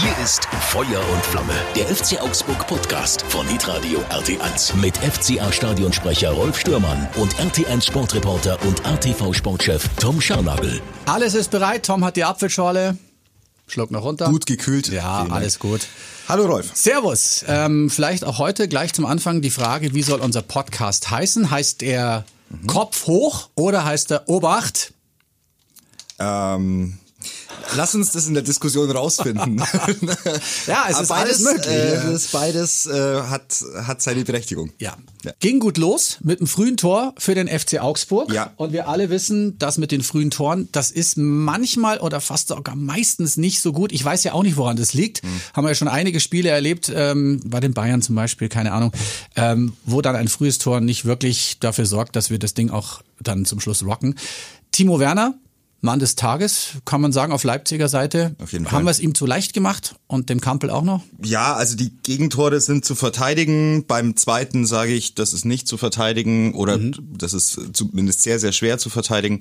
Hier 0.00 0.24
ist 0.24 0.44
Feuer 0.70 1.00
und 1.12 1.26
Flamme, 1.26 1.54
der 1.74 1.86
FC 1.88 2.20
Augsburg 2.20 2.68
Podcast 2.68 3.22
von 3.22 3.48
Hitradio 3.48 3.98
RT1 4.10 4.76
mit 4.76 4.96
FCA 4.96 5.50
Stadionsprecher 5.50 6.30
Rolf 6.30 6.60
Stürmann 6.60 7.08
und 7.16 7.34
RT1 7.34 7.86
Sportreporter 7.86 8.62
und 8.62 8.86
ATV 8.86 9.32
Sportchef 9.32 9.88
Tom 9.98 10.20
Scharnagel. 10.20 10.80
Alles 11.06 11.34
ist 11.34 11.50
bereit. 11.50 11.84
Tom 11.84 12.04
hat 12.04 12.14
die 12.14 12.22
Apfelschorle. 12.22 12.96
Schluck 13.66 13.90
noch 13.90 14.04
runter. 14.04 14.28
Gut 14.30 14.46
gekühlt. 14.46 14.86
Ja, 14.86 15.26
alles 15.30 15.58
gut. 15.58 15.80
Hallo 16.28 16.46
Rolf. 16.46 16.70
Servus. 16.74 17.44
Ähm, 17.48 17.90
vielleicht 17.90 18.24
auch 18.24 18.38
heute 18.38 18.68
gleich 18.68 18.92
zum 18.92 19.04
Anfang 19.04 19.40
die 19.42 19.50
Frage, 19.50 19.94
wie 19.94 20.02
soll 20.04 20.20
unser 20.20 20.42
Podcast 20.42 21.10
heißen? 21.10 21.50
Heißt 21.50 21.82
er 21.82 22.24
mhm. 22.50 22.68
Kopf 22.68 23.08
hoch 23.08 23.48
oder 23.56 23.84
heißt 23.84 24.12
er 24.12 24.28
Obacht? 24.28 24.92
Ähm, 26.20 27.00
Lass 27.76 27.94
uns 27.94 28.12
das 28.12 28.26
in 28.26 28.34
der 28.34 28.42
Diskussion 28.42 28.90
rausfinden. 28.90 29.58
ja, 30.66 30.86
es 30.88 31.00
ist 31.00 31.08
beides, 31.08 31.10
alles 31.10 31.40
möglich. 31.40 31.66
Äh, 31.66 32.14
ist 32.14 32.32
beides 32.32 32.86
äh, 32.86 33.22
hat, 33.22 33.64
hat 33.82 34.02
seine 34.02 34.24
Berechtigung. 34.24 34.70
Ja. 34.78 34.96
ja. 35.24 35.32
Ging 35.40 35.60
gut 35.60 35.78
los 35.78 36.18
mit 36.22 36.40
einem 36.40 36.46
frühen 36.46 36.76
Tor 36.76 37.14
für 37.18 37.34
den 37.34 37.48
FC 37.48 37.80
Augsburg. 37.80 38.32
Ja. 38.32 38.52
Und 38.56 38.72
wir 38.72 38.88
alle 38.88 39.10
wissen, 39.10 39.58
dass 39.58 39.78
mit 39.78 39.92
den 39.92 40.02
frühen 40.02 40.30
Toren, 40.30 40.68
das 40.72 40.90
ist 40.90 41.16
manchmal 41.16 41.98
oder 41.98 42.20
fast 42.20 42.48
sogar 42.48 42.76
meistens 42.76 43.36
nicht 43.36 43.60
so 43.60 43.72
gut. 43.72 43.92
Ich 43.92 44.04
weiß 44.04 44.24
ja 44.24 44.32
auch 44.32 44.42
nicht, 44.42 44.56
woran 44.56 44.76
das 44.76 44.94
liegt. 44.94 45.22
Mhm. 45.22 45.40
Haben 45.54 45.64
wir 45.64 45.70
ja 45.70 45.74
schon 45.74 45.88
einige 45.88 46.20
Spiele 46.20 46.50
erlebt, 46.50 46.90
ähm, 46.94 47.40
bei 47.44 47.60
den 47.60 47.74
Bayern 47.74 48.02
zum 48.02 48.14
Beispiel, 48.14 48.48
keine 48.48 48.72
Ahnung, 48.72 48.92
ähm, 49.36 49.74
wo 49.84 50.02
dann 50.02 50.16
ein 50.16 50.28
frühes 50.28 50.58
Tor 50.58 50.80
nicht 50.80 51.04
wirklich 51.04 51.58
dafür 51.60 51.86
sorgt, 51.86 52.16
dass 52.16 52.30
wir 52.30 52.38
das 52.38 52.54
Ding 52.54 52.70
auch 52.70 53.02
dann 53.20 53.44
zum 53.44 53.60
Schluss 53.60 53.84
rocken. 53.84 54.14
Timo 54.72 55.00
Werner, 55.00 55.34
Mann 55.80 56.00
des 56.00 56.16
Tages, 56.16 56.70
kann 56.84 57.00
man 57.00 57.12
sagen, 57.12 57.32
auf 57.32 57.44
Leipziger 57.44 57.88
Seite. 57.88 58.34
Auf 58.42 58.52
jeden 58.52 58.64
Fall. 58.64 58.72
Haben 58.72 58.84
wir 58.86 58.90
es 58.90 58.98
ihm 58.98 59.14
zu 59.14 59.26
leicht 59.26 59.52
gemacht 59.52 59.94
und 60.08 60.28
dem 60.28 60.40
Kampel 60.40 60.70
auch 60.70 60.82
noch? 60.82 61.02
Ja, 61.22 61.54
also 61.54 61.76
die 61.76 61.90
Gegentore 62.02 62.60
sind 62.60 62.84
zu 62.84 62.96
verteidigen. 62.96 63.84
Beim 63.86 64.16
zweiten 64.16 64.66
sage 64.66 64.92
ich, 64.92 65.14
das 65.14 65.32
ist 65.32 65.44
nicht 65.44 65.68
zu 65.68 65.76
verteidigen 65.76 66.54
oder 66.54 66.78
mhm. 66.78 66.94
das 67.16 67.32
ist 67.32 67.60
zumindest 67.74 68.22
sehr, 68.22 68.40
sehr 68.40 68.52
schwer 68.52 68.78
zu 68.78 68.90
verteidigen. 68.90 69.38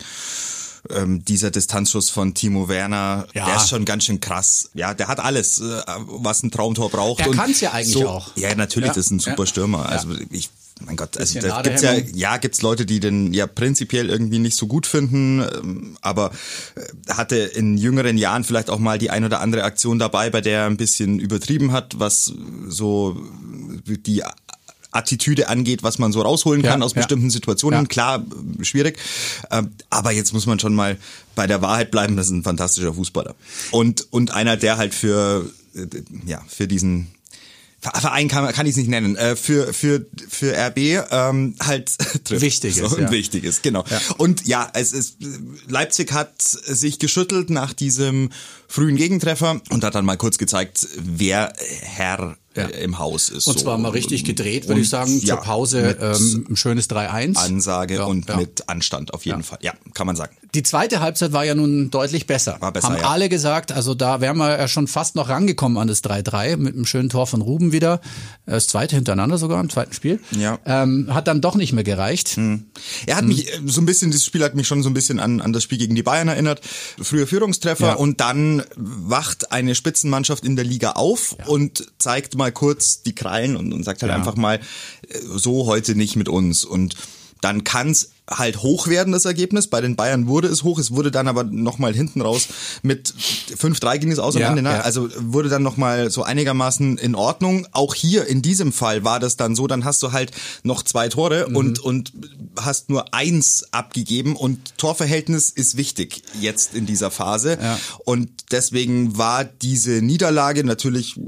Ähm, 0.91 1.25
dieser 1.25 1.49
Distanzschuss 1.49 2.11
von 2.11 2.35
Timo 2.35 2.69
Werner, 2.69 3.27
ja. 3.33 3.45
der 3.45 3.55
ist 3.55 3.69
schon 3.69 3.83
ganz 3.83 4.05
schön 4.05 4.21
krass. 4.21 4.69
Ja, 4.75 4.93
der 4.93 5.07
hat 5.07 5.19
alles, 5.19 5.59
äh, 5.59 5.81
was 5.97 6.43
ein 6.43 6.51
Traumtor 6.51 6.91
braucht. 6.91 7.19
Er 7.19 7.31
kann 7.31 7.49
es 7.49 7.61
ja 7.61 7.71
eigentlich 7.71 7.93
so, 7.93 8.07
auch. 8.07 8.29
Ja, 8.35 8.53
natürlich, 8.53 8.89
ja. 8.89 8.93
das 8.93 9.07
ist 9.07 9.11
ein 9.11 9.19
super 9.19 9.47
Stürmer. 9.47 9.89
Also 9.89 10.09
ich 10.29 10.49
mein 10.85 10.95
Gott, 10.95 11.17
also 11.17 11.39
da 11.39 11.61
gibt's 11.61 11.81
ja, 11.81 11.93
ja, 11.93 12.37
gibt's 12.37 12.61
Leute, 12.61 12.85
die 12.85 12.99
den 12.99 13.33
ja 13.33 13.47
prinzipiell 13.47 14.09
irgendwie 14.09 14.39
nicht 14.39 14.55
so 14.55 14.67
gut 14.67 14.85
finden, 14.85 15.41
ähm, 15.41 15.97
aber 16.01 16.31
äh, 16.75 17.13
hatte 17.13 17.35
in 17.35 17.77
jüngeren 17.77 18.17
Jahren 18.17 18.43
vielleicht 18.43 18.69
auch 18.69 18.79
mal 18.79 18.97
die 18.97 19.09
ein 19.09 19.23
oder 19.23 19.41
andere 19.41 19.63
Aktion 19.63 19.99
dabei, 19.99 20.29
bei 20.29 20.41
der 20.41 20.59
er 20.59 20.65
ein 20.65 20.77
bisschen 20.77 21.19
übertrieben 21.19 21.71
hat, 21.71 21.99
was 21.99 22.33
so 22.67 23.17
die 23.85 24.23
Attitüde 24.91 25.49
angeht, 25.49 25.83
was 25.83 25.99
man 25.99 26.11
so 26.11 26.21
rausholen 26.21 26.61
kann 26.61 26.79
ja, 26.79 26.85
aus 26.85 26.93
bestimmten 26.93 27.29
Situationen. 27.29 27.81
Ja. 27.81 27.87
Klar, 27.87 28.25
schwierig. 28.61 28.97
Ähm, 29.51 29.71
aber 29.89 30.11
jetzt 30.11 30.33
muss 30.33 30.45
man 30.45 30.59
schon 30.59 30.73
mal 30.73 30.97
bei 31.35 31.45
der 31.45 31.61
Wahrheit 31.61 31.91
bleiben, 31.91 32.15
das 32.15 32.27
ist 32.27 32.33
ein 32.33 32.43
fantastischer 32.43 32.93
Fußballer. 32.93 33.35
Und, 33.71 34.07
und 34.11 34.31
einer, 34.33 34.57
der 34.57 34.77
halt 34.77 34.95
für, 34.95 35.49
äh, 35.75 35.85
ja, 36.25 36.41
für 36.47 36.67
diesen 36.67 37.07
Verein 37.95 38.27
kann, 38.27 38.51
kann 38.53 38.65
ich 38.65 38.71
es 38.71 38.77
nicht 38.77 38.89
nennen, 38.89 39.15
äh, 39.15 39.35
für, 39.35 39.73
für, 39.73 40.05
für 40.29 40.53
RB 40.55 40.77
ähm, 41.11 41.55
halt 41.59 41.97
trifft. 42.23 42.41
Wichtiges. 42.41 42.91
So, 42.91 42.97
ja. 42.97 43.11
Wichtiges, 43.11 43.61
genau. 43.61 43.83
Ja. 43.89 43.99
Und 44.17 44.45
ja, 44.45 44.69
es 44.73 44.93
ist, 44.93 45.17
Leipzig 45.67 46.11
hat 46.11 46.41
sich 46.41 46.99
geschüttelt 46.99 47.49
nach 47.49 47.73
diesem 47.73 48.29
frühen 48.67 48.95
Gegentreffer 48.95 49.61
und 49.69 49.83
hat 49.83 49.95
dann 49.95 50.05
mal 50.05 50.17
kurz 50.17 50.37
gezeigt, 50.37 50.87
wer 50.97 51.53
Herr 51.81 52.37
ja. 52.55 52.65
Äh, 52.65 52.83
im 52.83 52.97
Haus 52.97 53.29
ist. 53.29 53.47
Und 53.47 53.59
zwar 53.59 53.77
mal 53.77 53.89
richtig 53.89 54.23
gedreht, 54.23 54.67
würde 54.67 54.81
ich 54.81 54.89
sagen. 54.89 55.21
Zur 55.21 55.37
Pause 55.37 55.97
ähm, 56.01 56.47
ein 56.49 56.55
schönes 56.55 56.89
3-1. 56.89 57.35
Ansage 57.37 57.95
ja, 57.95 58.05
und 58.05 58.27
ja. 58.27 58.37
mit 58.37 58.67
Anstand 58.67 59.13
auf 59.13 59.25
jeden 59.25 59.43
Fall. 59.43 59.59
Ja, 59.61 59.73
kann 59.93 60.07
man 60.07 60.15
sagen. 60.15 60.35
Die 60.53 60.63
zweite 60.63 60.99
Halbzeit 60.99 61.33
war 61.33 61.43
ja 61.43 61.55
nun 61.55 61.89
deutlich 61.89 62.27
besser. 62.27 62.57
War 62.59 62.71
besser 62.71 62.89
Haben 62.89 62.97
ja. 62.97 63.09
alle 63.09 63.29
gesagt, 63.29 63.71
also 63.71 63.93
da 63.93 64.21
wären 64.21 64.37
wir 64.37 64.57
ja 64.57 64.67
schon 64.67 64.87
fast 64.87 65.15
noch 65.15 65.29
rangekommen 65.29 65.77
an 65.77 65.87
das 65.87 66.03
3-3 66.03 66.57
mit 66.57 66.75
einem 66.75 66.85
schönen 66.85 67.09
Tor 67.09 67.27
von 67.27 67.41
Ruben 67.41 67.71
wieder. 67.71 68.01
Das 68.45 68.67
zweite 68.67 68.95
hintereinander 68.95 69.37
sogar 69.37 69.59
im 69.59 69.69
zweiten 69.69 69.93
Spiel. 69.93 70.19
Ja. 70.31 70.59
Ähm, 70.65 71.13
hat 71.13 71.27
dann 71.27 71.41
doch 71.41 71.55
nicht 71.55 71.73
mehr 71.73 71.83
gereicht. 71.83 72.29
Hm. 72.29 72.65
Er 73.05 73.17
hat 73.17 73.23
hm. 73.23 73.29
mich 73.29 73.51
äh, 73.51 73.59
so 73.65 73.81
ein 73.81 73.85
bisschen, 73.85 74.11
dieses 74.11 74.25
Spiel 74.25 74.43
hat 74.43 74.55
mich 74.55 74.67
schon 74.67 74.83
so 74.83 74.89
ein 74.89 74.93
bisschen 74.93 75.19
an, 75.19 75.41
an 75.41 75.53
das 75.53 75.63
Spiel 75.63 75.77
gegen 75.77 75.95
die 75.95 76.03
Bayern 76.03 76.27
erinnert. 76.27 76.61
Früher 77.01 77.27
Führungstreffer 77.27 77.99
und 77.99 78.21
dann 78.21 78.63
wacht 78.75 79.51
eine 79.51 79.75
Spitzenmannschaft 79.75 80.45
in 80.45 80.55
der 80.55 80.65
Liga 80.65 80.91
auf 80.91 81.35
und 81.45 81.91
zeigt 81.97 82.35
mal 82.35 82.51
kurz 82.51 83.03
die 83.03 83.15
Krallen 83.15 83.57
und, 83.57 83.73
und 83.73 83.83
sagt 83.83 84.01
halt 84.01 84.11
einfach 84.11 84.35
mal, 84.35 84.55
äh, 84.55 85.19
so 85.19 85.65
heute 85.65 85.95
nicht 85.95 86.15
mit 86.15 86.29
uns. 86.29 86.63
Und 86.63 86.95
dann 87.41 87.63
kann's 87.63 88.11
halt 88.29 88.61
hoch 88.61 88.87
werden, 88.87 89.13
das 89.13 89.25
Ergebnis. 89.25 89.67
Bei 89.67 89.81
den 89.81 89.95
Bayern 89.95 90.27
wurde 90.27 90.47
es 90.47 90.63
hoch, 90.63 90.79
es 90.79 90.91
wurde 90.91 91.11
dann 91.11 91.27
aber 91.27 91.43
nochmal 91.43 91.93
hinten 91.93 92.21
raus 92.21 92.47
mit 92.81 93.13
5-3 93.17 93.97
ging 93.99 94.11
es 94.11 94.19
aus 94.19 94.35
am 94.35 94.41
ja, 94.41 94.49
Ende, 94.49 94.61
ne? 94.61 94.71
Ja. 94.71 94.81
Also 94.81 95.09
wurde 95.17 95.49
dann 95.49 95.63
nochmal 95.63 96.09
so 96.09 96.23
einigermaßen 96.23 96.97
in 96.97 97.15
Ordnung. 97.15 97.67
Auch 97.71 97.95
hier 97.95 98.27
in 98.27 98.41
diesem 98.41 98.71
Fall 98.71 99.03
war 99.03 99.19
das 99.19 99.37
dann 99.37 99.55
so, 99.55 99.67
dann 99.67 99.85
hast 99.85 100.03
du 100.03 100.11
halt 100.11 100.31
noch 100.63 100.83
zwei 100.83 101.09
Tore 101.09 101.47
mhm. 101.47 101.55
und, 101.55 101.79
und 101.79 102.13
hast 102.59 102.89
nur 102.89 103.13
eins 103.13 103.65
abgegeben 103.71 104.35
und 104.35 104.77
Torverhältnis 104.77 105.49
ist 105.49 105.77
wichtig 105.77 106.23
jetzt 106.39 106.73
in 106.73 106.85
dieser 106.85 107.11
Phase. 107.11 107.57
Ja. 107.61 107.79
Und 108.05 108.29
deswegen 108.51 109.17
war 109.17 109.45
diese 109.45 110.01
Niederlage 110.01 110.63
natürlich 110.63 111.19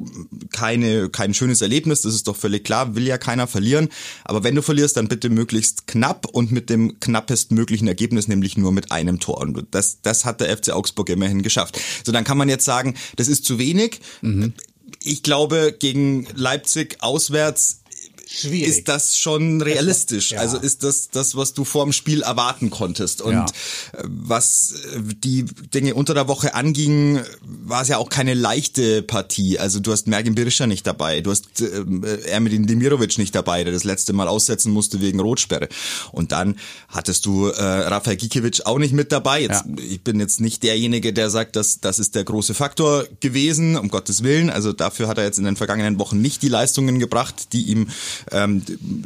keine, 0.51 1.09
kein 1.09 1.33
schönes 1.33 1.61
Erlebnis, 1.61 2.01
das 2.01 2.13
ist 2.13 2.27
doch 2.27 2.35
völlig 2.35 2.63
klar, 2.63 2.95
will 2.95 3.07
ja 3.07 3.17
keiner 3.17 3.47
verlieren. 3.47 3.89
Aber 4.25 4.43
wenn 4.43 4.55
du 4.55 4.61
verlierst, 4.61 4.97
dann 4.97 5.07
bitte 5.07 5.29
möglichst 5.29 5.87
knapp 5.87 6.25
und 6.25 6.51
mit 6.51 6.69
dem 6.69 6.88
knappestmöglichen 6.99 7.87
Ergebnis, 7.87 8.27
nämlich 8.27 8.57
nur 8.57 8.71
mit 8.71 8.91
einem 8.91 9.19
Tor. 9.19 9.39
Und 9.39 9.67
das, 9.71 10.01
das 10.01 10.25
hat 10.25 10.41
der 10.41 10.55
FC 10.55 10.71
Augsburg 10.71 11.09
immerhin 11.09 11.41
geschafft. 11.41 11.79
So, 12.03 12.11
dann 12.11 12.23
kann 12.23 12.37
man 12.37 12.49
jetzt 12.49 12.65
sagen, 12.65 12.95
das 13.15 13.27
ist 13.27 13.45
zu 13.45 13.59
wenig. 13.59 13.99
Mhm. 14.21 14.53
Ich 15.01 15.23
glaube, 15.23 15.75
gegen 15.77 16.27
Leipzig 16.35 16.97
auswärts 17.01 17.81
Schwierig. 18.31 18.67
ist 18.67 18.87
das 18.87 19.17
schon 19.17 19.59
realistisch. 19.59 20.31
Ja. 20.31 20.39
Also 20.39 20.57
ist 20.57 20.83
das 20.83 21.09
das, 21.09 21.35
was 21.35 21.53
du 21.53 21.65
vor 21.65 21.83
dem 21.83 21.93
Spiel 21.93 22.21
erwarten 22.21 22.69
konntest. 22.69 23.23
Und 23.23 23.33
ja. 23.33 23.45
Äh, 23.93 24.03
was 24.05 24.73
äh, 24.95 25.01
die 25.23 25.45
Dinge 25.45 25.95
unter 25.95 26.13
der 26.13 26.27
Woche 26.27 26.53
anging, 26.53 27.21
war 27.41 27.81
es 27.81 27.87
ja 27.87 27.97
auch 27.97 28.09
keine 28.09 28.35
leichte 28.35 29.01
Partie. 29.01 29.57
Also 29.57 29.79
du 29.79 29.91
hast 29.91 30.07
Mergin 30.07 30.35
Birischer 30.35 30.67
nicht 30.67 30.85
dabei, 30.85 31.21
du 31.21 31.31
hast 31.31 31.61
äh, 31.61 32.29
Ermedin 32.29 32.67
Demirovic 32.67 33.17
nicht 33.17 33.33
dabei, 33.33 33.63
der 33.63 33.73
das 33.73 33.83
letzte 33.83 34.13
Mal 34.13 34.27
aussetzen 34.27 34.71
musste 34.71 35.01
wegen 35.01 35.19
Rotsperre. 35.19 35.67
Und 36.11 36.31
dann 36.31 36.59
hattest 36.87 37.25
du 37.25 37.47
äh, 37.47 37.63
Rafael 37.63 38.17
Gikiewicz 38.17 38.61
auch 38.61 38.77
nicht 38.77 38.93
mit 38.93 39.11
dabei. 39.11 39.41
Jetzt, 39.41 39.65
ja. 39.65 39.83
Ich 39.89 40.01
bin 40.01 40.19
jetzt 40.19 40.39
nicht 40.39 40.61
derjenige, 40.61 41.13
der 41.13 41.31
sagt, 41.31 41.55
dass 41.55 41.79
das 41.79 41.97
ist 41.97 42.13
der 42.13 42.25
große 42.25 42.53
Faktor 42.53 43.05
gewesen, 43.21 43.75
um 43.75 43.89
Gottes 43.89 44.21
Willen. 44.21 44.51
Also 44.51 44.71
dafür 44.71 45.07
hat 45.07 45.17
er 45.17 45.23
jetzt 45.23 45.39
in 45.39 45.45
den 45.45 45.55
vergangenen 45.55 45.97
Wochen 45.97 46.21
nicht 46.21 46.43
die 46.43 46.47
Leistungen 46.47 46.99
gebracht, 46.99 47.53
die 47.53 47.63
ihm 47.63 47.87
ähm, 48.31 48.63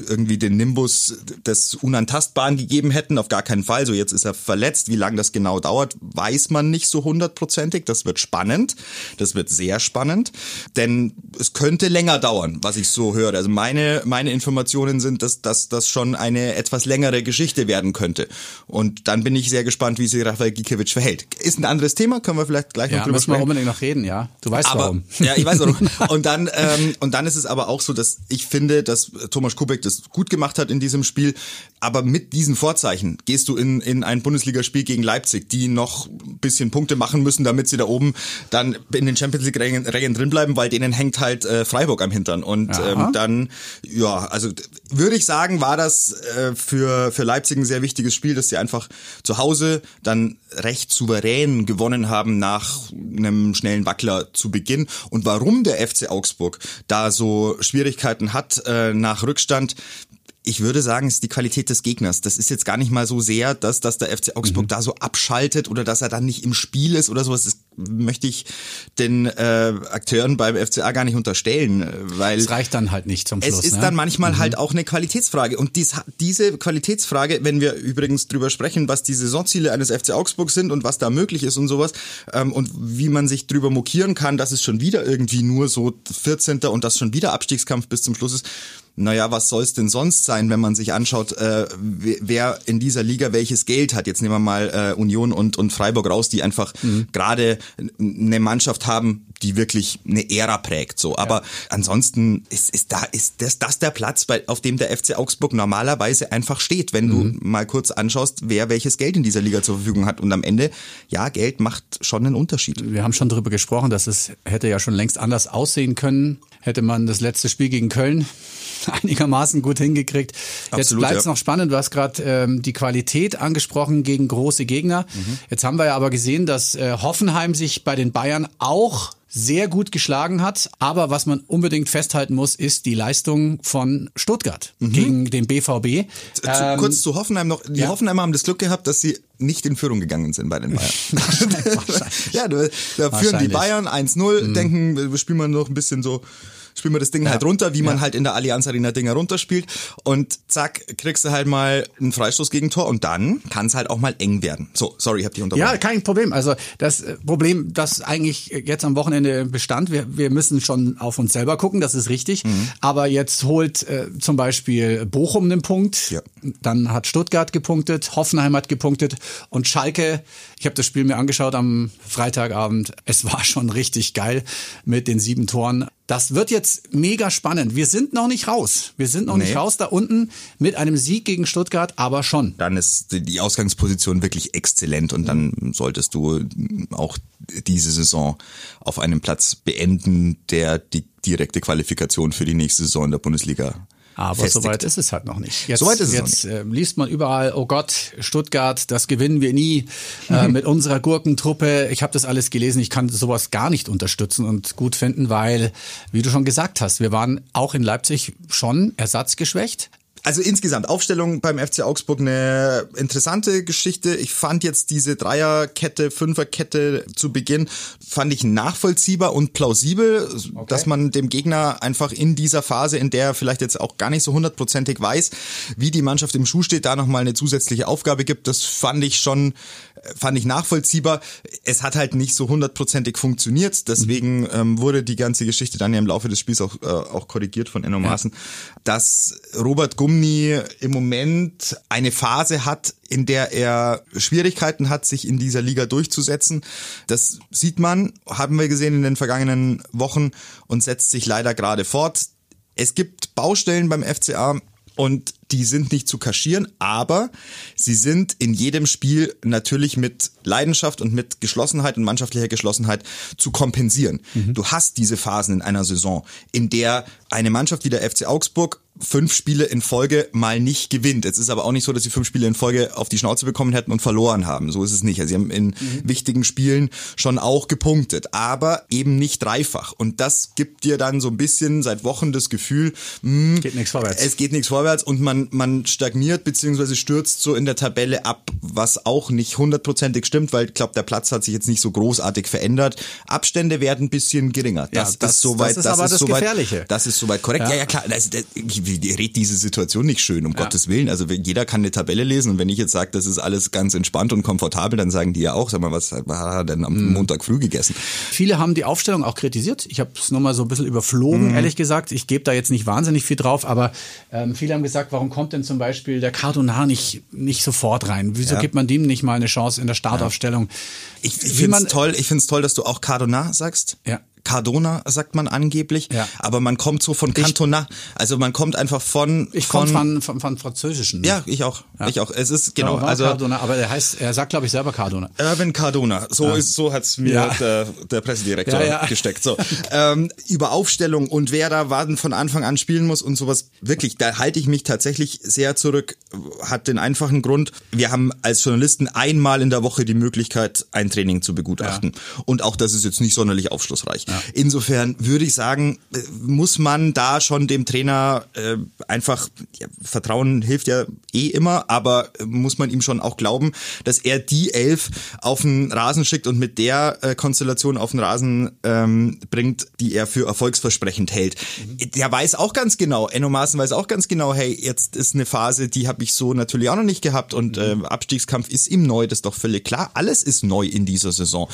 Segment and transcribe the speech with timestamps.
[0.07, 3.17] irgendwie den Nimbus des Unantastbaren gegeben hätten.
[3.17, 3.85] Auf gar keinen Fall.
[3.85, 4.89] So jetzt ist er verletzt.
[4.89, 7.85] Wie lange das genau dauert, weiß man nicht so hundertprozentig.
[7.85, 8.75] Das wird spannend.
[9.17, 10.31] Das wird sehr spannend.
[10.75, 13.33] Denn es könnte länger dauern, was ich so höre.
[13.33, 18.27] Also meine, meine Informationen sind, dass, dass das schon eine etwas längere Geschichte werden könnte.
[18.67, 21.33] Und dann bin ich sehr gespannt, wie sich Rafael Gikiewicz verhält.
[21.39, 23.33] Ist ein anderes Thema, können wir vielleicht gleich ja, noch drüber sprechen.
[23.33, 24.29] Ja, müssen wir unbedingt noch reden, ja.
[24.41, 25.03] Du weißt aber, warum.
[25.19, 25.77] Ja, ich weiß warum.
[26.09, 29.55] Und dann, ähm, und dann ist es aber auch so, dass ich finde, dass Thomas
[29.55, 31.33] Kubek das gut gemacht hat in diesem Spiel.
[31.79, 36.37] Aber mit diesen Vorzeichen gehst du in, in ein Bundesligaspiel gegen Leipzig, die noch ein
[36.39, 38.13] bisschen Punkte machen müssen, damit sie da oben
[38.49, 42.01] dann in den Champions League Rängen, Rängen drin bleiben, weil denen hängt halt äh, Freiburg
[42.01, 42.43] am Hintern.
[42.43, 43.49] Und ähm, dann,
[43.85, 44.49] ja, also
[44.89, 48.57] würde ich sagen, war das äh, für, für Leipzig ein sehr wichtiges Spiel, dass sie
[48.57, 48.87] einfach
[49.23, 54.87] zu Hause dann recht souverän gewonnen haben nach einem schnellen Wackler zu Beginn.
[55.09, 59.75] Und warum der FC Augsburg da so Schwierigkeiten hat äh, nach Rückstand,
[60.45, 62.19] ich würde sagen, es ist die Qualität des Gegners.
[62.19, 64.67] Das ist jetzt gar nicht mal so sehr, dass, dass der FC Augsburg mhm.
[64.67, 67.45] da so abschaltet oder dass er dann nicht im Spiel ist oder sowas.
[67.45, 68.45] Das möchte ich
[68.99, 73.41] den äh, Akteuren beim FCA gar nicht unterstellen, weil es reicht dann halt nicht zum
[73.41, 73.59] Schluss.
[73.59, 73.81] Es ist ne?
[73.81, 74.37] dann manchmal mhm.
[74.37, 79.13] halt auch eine Qualitätsfrage und dies, diese Qualitätsfrage, wenn wir übrigens drüber sprechen, was die
[79.13, 81.93] Saisonziele eines FC Augsburg sind und was da möglich ist und sowas
[82.33, 85.93] ähm, und wie man sich drüber mokieren kann, dass es schon wieder irgendwie nur so
[86.11, 86.59] 14.
[86.59, 88.45] und das schon wieder Abstiegskampf bis zum Schluss ist
[88.95, 93.01] naja, was soll es denn sonst sein, wenn man sich anschaut, äh, wer in dieser
[93.01, 94.05] Liga welches Geld hat.
[94.05, 97.07] Jetzt nehmen wir mal äh, Union und, und Freiburg raus, die einfach mhm.
[97.11, 97.57] gerade
[97.99, 100.99] eine Mannschaft haben, die wirklich eine Ära prägt.
[100.99, 101.43] So, aber ja.
[101.69, 105.53] ansonsten ist, ist da ist das, das der Platz, bei, auf dem der FC Augsburg
[105.53, 107.39] normalerweise einfach steht, wenn mhm.
[107.39, 110.21] du mal kurz anschaust, wer welches Geld in dieser Liga zur Verfügung hat.
[110.21, 110.69] Und am Ende,
[111.09, 112.93] ja, Geld macht schon einen Unterschied.
[112.93, 116.83] Wir haben schon darüber gesprochen, dass es hätte ja schon längst anders aussehen können, hätte
[116.83, 118.27] man das letzte Spiel gegen Köln
[119.03, 120.33] einigermaßen gut hingekriegt.
[120.71, 121.31] Absolut, Jetzt bleibt es ja.
[121.31, 121.71] noch spannend.
[121.71, 125.05] Du hast gerade ähm, die Qualität angesprochen gegen große Gegner.
[125.13, 125.39] Mhm.
[125.49, 129.67] Jetzt haben wir ja aber gesehen, dass äh, Hoffenheim sich bei den Bayern auch sehr
[129.67, 130.69] gut geschlagen hat.
[130.79, 134.91] Aber was man unbedingt festhalten muss, ist die Leistung von Stuttgart mhm.
[134.91, 136.07] gegen den BVB.
[136.33, 137.63] Zu, ähm, kurz zu Hoffenheim noch.
[137.67, 137.87] Die ja.
[137.87, 140.91] Hoffenheimer haben das Glück gehabt, dass sie nicht in Führung gegangen sind bei den Bayern.
[142.31, 144.53] ja, da, da führen die Bayern 1-0, mhm.
[144.53, 146.21] denken, wir spielen mal noch ein bisschen so
[146.75, 147.31] spielen wir das Ding ja.
[147.31, 149.65] halt runter, wie man halt in der Allianz Arena Dinger runterspielt
[150.03, 153.89] und zack, kriegst du halt mal einen Freistoß gegen Tor und dann kann es halt
[153.89, 154.69] auch mal eng werden.
[154.73, 155.71] So, sorry, ich habe dich unterbrochen.
[155.71, 156.33] Ja, kein Problem.
[156.33, 161.19] Also das äh, Problem, das eigentlich jetzt am Wochenende bestand, wir, wir müssen schon auf
[161.19, 162.43] uns selber gucken, das ist richtig.
[162.43, 162.69] Mhm.
[162.81, 166.21] Aber jetzt holt äh, zum Beispiel Bochum einen Punkt, ja.
[166.61, 169.15] dann hat Stuttgart gepunktet, Hoffenheim hat gepunktet
[169.49, 170.23] und Schalke,
[170.59, 174.43] ich habe das Spiel mir angeschaut am Freitagabend, es war schon richtig geil
[174.85, 175.87] mit den sieben Toren.
[176.05, 177.75] Das wird jetzt mega spannend.
[177.75, 178.93] Wir sind noch nicht raus.
[178.97, 179.45] Wir sind noch nee.
[179.45, 182.55] nicht raus da unten mit einem Sieg gegen Stuttgart, aber schon.
[182.57, 186.43] Dann ist die Ausgangsposition wirklich exzellent und dann solltest du
[186.91, 187.17] auch
[187.67, 188.37] diese Saison
[188.81, 193.87] auf einem Platz beenden, der die direkte Qualifikation für die nächste Saison in der Bundesliga
[194.15, 194.63] aber festigt.
[194.63, 195.67] soweit ist es halt noch nicht.
[195.67, 199.53] Jetzt, soweit ist es jetzt äh, liest man überall, oh Gott, Stuttgart, das gewinnen wir
[199.53, 199.85] nie
[200.29, 201.89] äh, mit unserer Gurkentruppe.
[201.91, 205.71] Ich habe das alles gelesen, ich kann sowas gar nicht unterstützen und gut finden, weil,
[206.11, 209.89] wie du schon gesagt hast, wir waren auch in Leipzig schon ersatzgeschwächt,
[210.23, 214.15] also insgesamt Aufstellung beim FC Augsburg eine interessante Geschichte.
[214.15, 217.67] Ich fand jetzt diese Dreierkette, Fünferkette zu Beginn
[218.05, 220.65] fand ich nachvollziehbar und plausibel, okay.
[220.69, 224.09] dass man dem Gegner einfach in dieser Phase, in der er vielleicht jetzt auch gar
[224.09, 225.31] nicht so hundertprozentig weiß,
[225.75, 228.47] wie die Mannschaft im Schuh steht, da nochmal eine zusätzliche Aufgabe gibt.
[228.47, 229.53] Das fand ich schon
[230.15, 231.21] fand ich nachvollziehbar.
[231.63, 235.99] Es hat halt nicht so hundertprozentig funktioniert, deswegen ähm, wurde die ganze Geschichte dann ja
[235.99, 238.37] im Laufe des Spiels auch, äh, auch korrigiert von Enno Maaßen, ja.
[238.83, 245.37] dass Robert Gumni im Moment eine Phase hat, in der er Schwierigkeiten hat, sich in
[245.39, 246.63] dieser Liga durchzusetzen.
[247.07, 250.31] Das sieht man, haben wir gesehen in den vergangenen Wochen
[250.67, 252.25] und setzt sich leider gerade fort.
[252.75, 254.59] Es gibt Baustellen beim FCA,
[254.95, 257.29] und die sind nicht zu kaschieren, aber
[257.75, 263.03] sie sind in jedem Spiel natürlich mit Leidenschaft und mit Geschlossenheit und mannschaftlicher Geschlossenheit
[263.37, 264.21] zu kompensieren.
[264.33, 264.55] Mhm.
[264.55, 268.81] Du hast diese Phasen in einer Saison, in der eine Mannschaft wie der FC Augsburg
[268.99, 271.25] fünf Spiele in Folge mal nicht gewinnt.
[271.25, 273.45] Es ist aber auch nicht so, dass sie fünf Spiele in Folge auf die Schnauze
[273.45, 274.71] bekommen hätten und verloren haben.
[274.71, 275.19] So ist es nicht.
[275.19, 275.75] Also sie haben in mhm.
[276.03, 279.93] wichtigen Spielen schon auch gepunktet, aber eben nicht dreifach.
[279.93, 283.91] Und das gibt dir dann so ein bisschen seit Wochen das Gefühl, mh, geht nichts
[283.91, 284.23] vorwärts.
[284.23, 288.51] Es geht nichts vorwärts und man, man stagniert beziehungsweise stürzt so in der Tabelle ab,
[288.61, 291.89] was auch nicht hundertprozentig stimmt, weil ich glaube, der Platz hat sich jetzt nicht so
[291.89, 292.95] großartig verändert.
[293.27, 294.87] Abstände werden ein bisschen geringer.
[294.91, 296.85] Das, ja, das, ist soweit, das ist das aber ist das soweit, Gefährliche.
[296.87, 297.65] Das ist soweit korrekt.
[297.65, 298.03] Ja, ja, ja klar.
[298.07, 298.43] Das, das,
[298.85, 300.63] redet diese Situation nicht schön, um ja.
[300.63, 301.09] Gottes Willen.
[301.09, 303.93] Also jeder kann eine Tabelle lesen und wenn ich jetzt sage, das ist alles ganz
[303.93, 306.93] entspannt und komfortabel, dann sagen die ja auch, sag mal, was hat er denn am
[306.93, 307.13] mhm.
[307.13, 307.95] Montag früh gegessen?
[307.97, 309.85] Viele haben die Aufstellung auch kritisiert.
[309.89, 311.55] Ich habe es nur mal so ein bisschen überflogen, mhm.
[311.55, 312.11] ehrlich gesagt.
[312.11, 313.91] Ich gebe da jetzt nicht wahnsinnig viel drauf, aber
[314.31, 318.31] ähm, viele haben gesagt, warum kommt denn zum Beispiel der Cardona nicht, nicht sofort rein?
[318.35, 318.61] Wieso ja.
[318.61, 320.63] gibt man dem nicht mal eine Chance in der Startaufstellung?
[320.63, 320.75] Ja.
[321.21, 323.97] Ich, ich finde es toll, ich find's toll, dass du auch Cardona sagst.
[324.05, 324.19] Ja.
[324.43, 326.09] Cardona, sagt man angeblich.
[326.11, 326.27] Ja.
[326.39, 327.87] Aber man kommt so von Cantona.
[328.15, 329.47] Also man kommt einfach von.
[329.53, 331.23] Ich komme von, von, von Französischen.
[331.23, 331.83] Ja, ich auch.
[331.99, 332.07] Ja.
[332.07, 332.29] Ich auch.
[332.29, 332.97] Es ist genau.
[332.97, 335.29] Ja, also Cardona, aber er heißt, er sagt, glaube ich, selber Cardona.
[335.37, 336.27] Irvin Cardona.
[336.29, 336.55] So ja.
[336.55, 339.43] ist, so hat's mir der, der Pressedirektor gesteckt.
[339.43, 339.57] So
[339.91, 343.69] ähm, über Aufstellung und wer da warten von Anfang an spielen muss und sowas.
[343.81, 346.17] Wirklich, da halte ich mich tatsächlich sehr zurück.
[346.61, 351.09] Hat den einfachen Grund: Wir haben als Journalisten einmal in der Woche die Möglichkeit, ein
[351.09, 352.11] Training zu begutachten.
[352.45, 354.25] Und auch das ist jetzt nicht sonderlich aufschlussreich.
[354.33, 354.43] Ja.
[354.53, 359.49] Insofern würde ich sagen, äh, muss man da schon dem Trainer äh, einfach,
[359.79, 363.73] ja, Vertrauen hilft ja eh immer, aber äh, muss man ihm schon auch glauben,
[364.03, 365.09] dass er die Elf
[365.41, 370.15] auf den Rasen schickt und mit der äh, Konstellation auf den Rasen ähm, bringt, die
[370.15, 371.55] er für erfolgsversprechend hält.
[371.87, 372.11] Mhm.
[372.11, 375.45] Der weiß auch ganz genau, Enno Maaßen weiß auch ganz genau, hey, jetzt ist eine
[375.45, 378.03] Phase, die habe ich so natürlich auch noch nicht gehabt und mhm.
[378.03, 380.11] äh, Abstiegskampf ist ihm neu, das ist doch völlig klar.
[380.13, 381.69] Alles ist neu in dieser Saison.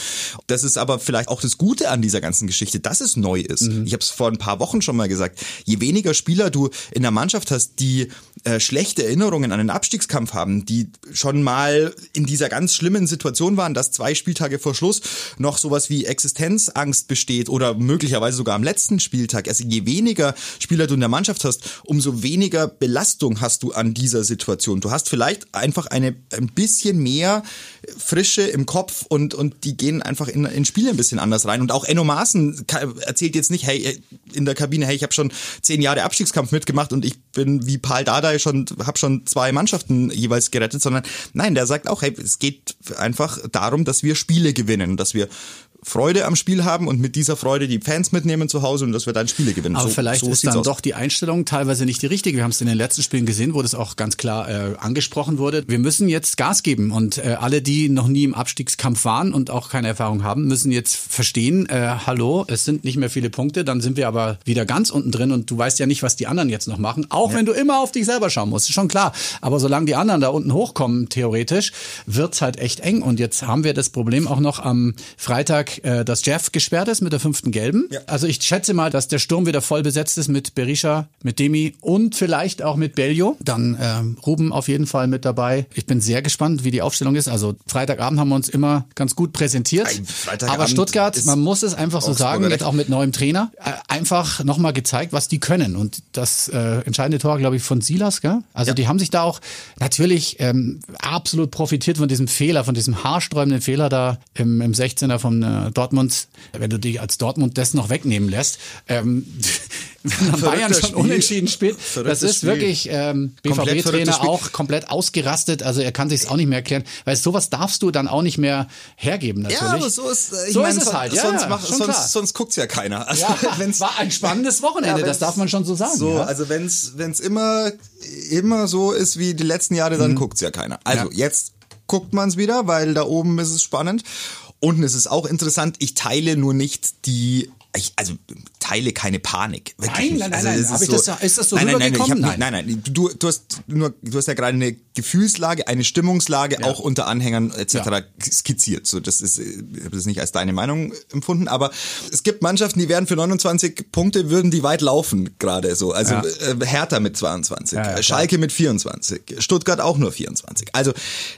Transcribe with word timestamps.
Das 0.48 0.64
ist 0.64 0.78
aber 0.78 1.00
vielleicht 1.00 1.30
auch 1.30 1.42
das 1.42 1.58
Gute 1.58 1.90
an 1.90 2.02
dieser 2.02 2.22
ganzen 2.22 2.48
Geschichte, 2.50 2.80
dass 2.80 3.02
es 3.02 3.16
neu 3.16 3.40
ist. 3.40 3.62
Mhm. 3.62 3.86
Ich 3.86 3.94
habe 3.94 4.04
es 4.04 4.10
vor 4.10 4.28
ein 4.28 4.38
paar 4.38 4.60
Wochen 4.60 4.82
schon 4.82 4.96
mal 4.96 5.08
gesagt. 5.08 5.40
Je 5.66 5.80
weniger 5.80 6.14
Spieler 6.14 6.50
du 6.50 6.70
in 6.92 7.02
der 7.04 7.12
Mannschaft 7.12 7.52
hast, 7.52 7.80
die 7.80 8.10
äh, 8.44 8.60
schlechte 8.60 9.04
Erinnerungen 9.04 9.52
an 9.52 9.60
den 9.60 9.70
Abstiegskampf 9.70 10.34
haben, 10.34 10.66
die 10.66 10.90
schon 11.12 11.44
mal 11.44 11.94
in 12.14 12.26
dieser 12.26 12.50
ganz 12.50 12.74
schlimmen 12.74 13.08
Situation 13.08 13.58
waren, 13.58 13.74
dass 13.74 13.92
zwei 13.92 14.16
Spieltage 14.16 14.60
vor 14.60 14.76
Schluss 14.76 15.02
noch 15.38 15.58
sowas 15.58 15.90
wie 15.90 16.06
Existenzangst 16.06 17.08
besteht 17.08 17.50
oder 17.50 17.74
möglicherweise 17.74 18.38
sogar 18.38 18.56
am 18.56 18.64
letzten 18.64 19.00
Spieltag. 19.00 19.48
Also 19.48 19.64
je 19.64 19.86
weniger 19.86 20.36
Spieler 20.60 20.88
du 20.88 20.94
in 20.94 21.00
der 21.00 21.10
Mannschaft 21.10 21.44
hast, 21.44 21.82
umso 21.84 22.24
weniger 22.24 22.68
Belastung 22.68 23.42
hast 23.42 23.64
du 23.64 23.72
an 23.72 23.94
dieser 23.94 24.24
Situation. 24.24 24.80
Du 24.80 24.92
hast 24.92 25.10
vielleicht 25.10 25.54
einfach 25.54 25.88
eine 25.88 26.16
ein 26.34 26.48
bisschen 26.48 27.00
mehr 27.00 27.44
Frische 27.98 28.44
im 28.44 28.66
Kopf 28.66 29.06
und 29.08 29.34
und 29.34 29.64
die 29.64 29.76
gehen 29.76 30.02
einfach 30.02 30.28
in, 30.28 30.46
in 30.46 30.66
Spiele 30.66 30.90
ein 30.90 30.98
bisschen 30.98 31.20
anders 31.20 31.46
rein. 31.46 31.62
Und 31.62 31.72
auch 31.72 31.84
Enno 31.84 32.04
Maaßen 32.04 32.39
erzählt 33.06 33.36
jetzt 33.36 33.52
nicht, 33.52 33.66
hey 33.66 34.02
in 34.34 34.46
der 34.46 34.56
Kabine, 34.56 34.86
hey 34.86 34.96
ich 34.96 35.04
habe 35.04 35.14
schon 35.14 35.32
zehn 35.62 35.82
Jahre 35.82 36.04
Abstiegskampf 36.04 36.52
mitgemacht 36.52 36.94
und 36.94 37.06
ich 37.06 37.22
bin 37.32 37.66
wie 37.66 37.78
Paul 37.78 38.04
Dardai 38.04 38.40
schon 38.40 38.66
habe 38.86 38.98
schon 38.98 39.26
zwei 39.26 39.52
Mannschaften 39.52 40.10
jeweils 40.12 40.52
gerettet, 40.52 40.82
sondern 40.82 41.04
nein, 41.34 41.56
der 41.56 41.66
sagt 41.66 41.88
auch, 41.88 42.02
hey 42.02 42.16
es 42.18 42.40
geht 42.40 42.76
einfach 42.98 43.40
darum, 43.52 43.86
dass 43.86 44.04
wir 44.04 44.16
Spiele 44.16 44.54
gewinnen 44.54 44.98
dass 44.98 45.14
wir 45.14 45.28
Freude 45.84 46.26
am 46.26 46.36
Spiel 46.36 46.66
haben 46.66 46.88
und 46.88 47.00
mit 47.00 47.16
dieser 47.16 47.38
Freude 47.38 47.68
die 47.68 47.80
Fans 47.80 48.12
mitnehmen 48.12 48.50
zu 48.50 48.62
Hause 48.62 48.86
und 48.86 48.92
dass 48.92 49.06
wir 49.06 49.14
dann 49.14 49.28
Spiele 49.28 49.54
gewinnen. 49.54 49.76
Aber 49.76 49.88
so, 49.88 49.94
vielleicht 49.96 50.26
so 50.26 50.32
ist 50.32 50.46
dann 50.46 50.58
aus. 50.58 50.66
doch 50.66 50.82
die 50.82 50.94
Einstellung 50.94 51.46
teilweise 51.46 51.86
nicht 51.86 52.02
die 52.02 52.08
richtige. 52.08 52.38
Wir 52.38 52.44
haben 52.44 52.52
es 52.52 52.60
in 52.62 52.68
den 52.68 52.78
letzten 52.78 53.02
Spielen 53.02 53.26
gesehen, 53.26 53.54
wo 53.54 53.62
das 53.62 53.76
auch 53.76 53.96
ganz 53.96 54.18
klar 54.18 54.50
äh, 54.50 54.76
angesprochen 54.78 55.38
wurde. 55.38 55.64
Wir 55.68 55.80
müssen 55.80 56.10
jetzt 56.10 56.38
Gas 56.38 56.64
geben 56.64 56.92
und 56.92 57.18
äh, 57.18 57.38
alle, 57.40 57.62
die 57.62 57.90
noch 57.90 58.08
nie 58.08 58.26
im 58.26 58.34
Abstiegskampf 58.34 59.06
waren 59.06 59.34
und 59.34 59.50
auch 59.50 59.70
keine 59.70 59.88
Erfahrung 59.88 60.24
haben, 60.24 60.48
müssen 60.48 60.72
jetzt 60.72 60.96
verstehen, 60.96 61.68
äh, 61.70 61.96
hallo, 62.06 62.46
es 62.48 62.66
sind 62.66 62.84
nicht 62.84 62.98
mehr 62.98 63.10
viele 63.10 63.30
Punkte, 63.30 63.64
dann 63.64 63.80
sind 63.82 63.96
wir 63.96 64.08
aber 64.08 64.38
wieder 64.46 64.66
ganz 64.66 64.90
unten 64.90 65.12
drin 65.12 65.32
und 65.32 65.50
du 65.50 65.58
weißt 65.58 65.80
ja 65.80 65.86
nicht, 65.86 66.04
was 66.04 66.16
die 66.16 66.28
anderen 66.28 66.50
jetzt 66.50 66.68
noch 66.68 66.78
machen, 66.78 67.08
auch 67.10 67.32
ja. 67.32 67.38
wenn 67.38 67.46
du 67.46 67.54
immer 67.54 67.80
auf 67.80 67.92
dich 67.92 68.06
selber 68.06 68.30
schauen 68.30 68.50
musst, 68.50 68.68
ist 68.68 68.76
schon 68.76 68.88
klar. 68.88 69.14
Aber 69.42 69.60
solange 69.60 69.86
die 69.86 69.96
anderen 69.96 70.22
da 70.22 70.28
unten 70.28 70.54
hochkommen, 70.54 71.10
theoretisch, 71.10 71.72
wird's 72.06 72.42
halt 72.42 72.58
echt 72.58 72.82
eng 72.82 73.02
und 73.02 73.20
jetzt 73.20 73.48
haben 73.48 73.64
wir 73.64 73.74
das 73.74 73.90
Problem 73.90 74.28
auch 74.28 74.40
noch 74.40 74.60
am 74.60 74.94
Freitag 75.18 75.69
äh, 75.84 76.04
dass 76.04 76.26
Jeff 76.26 76.52
gesperrt 76.52 76.88
ist 76.88 77.02
mit 77.02 77.14
der 77.14 77.20
fünften 77.20 77.52
Gelben. 77.52 77.88
Ja. 77.92 78.00
Also 78.08 78.28
ich 78.28 78.42
schätze 78.42 78.74
mal, 78.74 78.90
dass 78.90 79.08
der 79.08 79.20
Sturm 79.20 79.46
wieder 79.46 79.62
voll 79.62 79.84
besetzt 79.84 80.18
ist 80.18 80.28
mit 80.28 80.56
Berisha, 80.56 81.08
mit 81.24 81.40
Demi 81.40 81.76
und 81.82 82.16
vielleicht 82.16 82.62
auch 82.62 82.76
mit 82.76 82.96
Bellio. 82.96 83.38
Dann 83.40 83.78
ähm, 83.80 84.18
Ruben 84.26 84.52
auf 84.52 84.68
jeden 84.68 84.88
Fall 84.88 85.08
mit 85.08 85.26
dabei. 85.26 85.66
Ich 85.74 85.86
bin 85.86 86.02
sehr 86.02 86.22
gespannt, 86.22 86.64
wie 86.64 86.72
die 86.72 86.82
Aufstellung 86.82 87.16
ist. 87.16 87.28
Also 87.28 87.56
Freitagabend 87.68 88.20
haben 88.20 88.30
wir 88.30 88.36
uns 88.36 88.50
immer 88.50 88.86
ganz 88.96 89.16
gut 89.16 89.34
präsentiert. 89.34 89.88
Aber 90.48 90.68
Stuttgart, 90.68 91.18
man 91.26 91.40
muss 91.40 91.64
es 91.64 91.74
einfach 91.74 92.02
so 92.02 92.14
sagen, 92.14 92.50
jetzt 92.50 92.64
auch 92.64 92.74
mit 92.74 92.90
neuem 92.90 93.12
Trainer, 93.12 93.52
äh, 93.58 93.72
einfach 93.88 94.44
nochmal 94.44 94.74
gezeigt, 94.74 95.14
was 95.14 95.28
die 95.28 95.40
können. 95.40 95.76
Und 95.76 96.04
das 96.12 96.48
äh, 96.50 96.82
entscheidende 96.82 97.20
Tor, 97.20 97.38
glaube 97.38 97.56
ich, 97.56 97.64
von 97.64 97.82
Silas, 97.82 98.22
gell? 98.22 98.40
Also 98.54 98.70
ja. 98.70 98.76
die 98.76 98.88
haben 98.88 99.00
sich 99.00 99.10
da 99.10 99.24
auch 99.24 99.40
natürlich 99.80 100.38
ähm, 100.40 100.80
absolut 101.00 101.52
profitiert 101.52 101.98
von 101.98 102.08
diesem 102.08 102.28
Fehler, 102.28 102.64
von 102.64 102.76
diesem 102.76 103.04
haarsträubenden 103.04 103.62
Fehler 103.62 103.90
da 103.90 104.18
im, 104.34 104.62
im 104.62 104.74
16er 104.74 105.20
von 105.20 105.44
äh, 105.68 105.72
Dortmund, 105.72 106.28
wenn 106.52 106.70
du 106.70 106.80
dich 106.80 107.02
als 107.02 107.18
Dortmund 107.18 107.58
das 107.58 107.74
noch 107.74 107.90
wegnehmen 107.90 108.30
lässt, 108.30 108.60
ähm, 108.88 109.26
wenn 110.04 110.32
man 110.32 110.42
Bayern 110.42 110.74
schon 110.74 110.84
Spiel. 110.84 110.96
unentschieden 110.96 111.48
spielt, 111.48 111.78
das 112.04 112.24
ist 112.24 112.38
Spiel. 112.38 112.50
wirklich 112.50 112.90
ähm, 112.92 113.36
BVB-Trainer 113.44 114.22
auch 114.22 114.52
komplett 114.52 114.90
ausgerastet. 114.90 115.64
Also 115.64 115.82
er 115.82 115.92
kann 115.92 116.10
sich 116.10 116.30
auch 116.30 116.36
nicht 116.36 116.48
mehr 116.48 116.60
erklären, 116.60 116.84
weil 117.06 117.16
sowas 117.16 117.50
darfst 117.50 117.84
du 117.84 117.92
dann 117.92 118.08
auch 118.08 118.22
nicht 118.22 118.38
mehr 118.38 118.68
hergeben 118.96 119.44
natürlich. 119.44 119.62
Ja, 119.62 119.74
aber 119.74 119.90
so 119.90 120.10
ist, 120.10 120.34
ich 120.48 120.54
so 120.54 120.62
mein, 120.62 120.76
ist 120.76 120.84
es 120.84 120.94
halt. 120.94 121.14
Ja, 121.14 121.22
sonst, 121.24 121.44
ja, 121.44 121.60
sonst, 121.60 122.12
sonst 122.12 122.34
guckt's 122.34 122.56
ja 122.56 122.68
keiner. 122.68 123.08
Also, 123.08 123.24
ja, 123.24 123.38
wenn's, 123.58 123.80
war 123.80 123.98
ein 123.98 124.12
spannendes 124.12 124.62
Wochenende, 124.62 125.02
ja, 125.02 125.06
das 125.06 125.20
darf 125.20 125.36
man 125.36 125.50
schon 125.50 125.66
so 125.66 125.76
sagen. 125.76 125.98
So, 125.98 126.16
ja. 126.16 126.24
also 126.24 126.50
wenn's 126.50 126.94
wenn's 126.96 127.20
immer 127.20 127.72
immer 128.30 128.68
so 128.68 128.92
ist 128.92 129.18
wie 129.18 129.34
die 129.34 129.44
letzten 129.44 129.76
Jahre, 129.76 129.98
dann 129.98 130.12
mhm. 130.12 130.16
guckt's 130.16 130.42
ja 130.42 130.52
keiner. 130.52 130.80
Also 130.84 131.12
jetzt 131.12 131.54
guckt 131.88 132.14
man's 132.14 132.38
wieder, 132.38 132.68
weil 132.68 132.94
da 132.94 133.04
oben 133.04 133.38
ist 133.40 133.50
es 133.50 133.62
spannend. 133.62 134.04
Und 134.60 134.84
es 134.84 134.94
ist 134.94 135.08
auch 135.08 135.26
interessant, 135.26 135.78
ich 135.80 135.94
teile 135.94 136.36
nur 136.36 136.54
nicht 136.54 137.06
die 137.06 137.50
ich, 137.76 137.94
also 137.98 138.14
teile 138.60 138.94
keine 138.94 139.20
Panik. 139.20 139.76
Nein, 139.78 140.18
nein, 140.18 140.32
nein, 140.32 140.34
also, 140.34 140.48
nein. 140.48 140.60
Ist, 140.60 140.70
so, 140.70 140.92
das, 140.92 141.22
ist 141.22 141.38
das 141.38 141.50
so 141.50 141.56
nein, 141.56 141.68
nein, 141.68 141.78
nein, 141.78 141.94
ich 141.94 142.00
hab, 142.00 142.18
nein, 142.18 142.40
nein, 142.40 142.52
nein. 142.52 142.84
Du, 142.84 143.10
du 143.10 143.28
hast 143.28 143.62
nur, 143.68 143.94
du 144.02 144.18
hast 144.18 144.28
ja 144.28 144.34
gerade 144.34 144.56
eine 144.56 144.76
Gefühlslage, 144.96 145.68
eine 145.68 145.84
Stimmungslage 145.84 146.58
ja. 146.60 146.68
auch 146.68 146.80
unter 146.80 147.06
Anhängern 147.06 147.52
etc. 147.52 147.76
Ja. 147.76 148.02
skizziert. 148.32 148.88
So, 148.88 149.00
das 149.00 149.22
ist, 149.22 149.38
ich 149.38 149.84
habe 149.86 149.96
das 149.96 150.08
nicht 150.08 150.20
als 150.20 150.32
deine 150.32 150.52
Meinung 150.52 150.94
empfunden, 151.12 151.48
aber 151.48 151.70
es 152.12 152.24
gibt 152.24 152.42
Mannschaften, 152.42 152.80
die 152.80 152.90
werden 152.90 153.06
für 153.06 153.16
29 153.16 153.92
Punkte 153.92 154.32
würden 154.32 154.50
die 154.50 154.64
weit 154.64 154.82
laufen 154.82 155.36
gerade 155.38 155.76
so. 155.76 155.92
Also 155.92 156.16
ja. 156.16 156.24
äh, 156.24 156.66
Hertha 156.66 157.00
mit 157.00 157.18
22, 157.18 157.78
ja, 157.78 158.02
Schalke 158.02 158.40
mit 158.40 158.52
24, 158.52 159.22
Stuttgart 159.38 159.80
auch 159.80 160.00
nur 160.00 160.12
24. 160.12 160.70
Also 160.74 160.92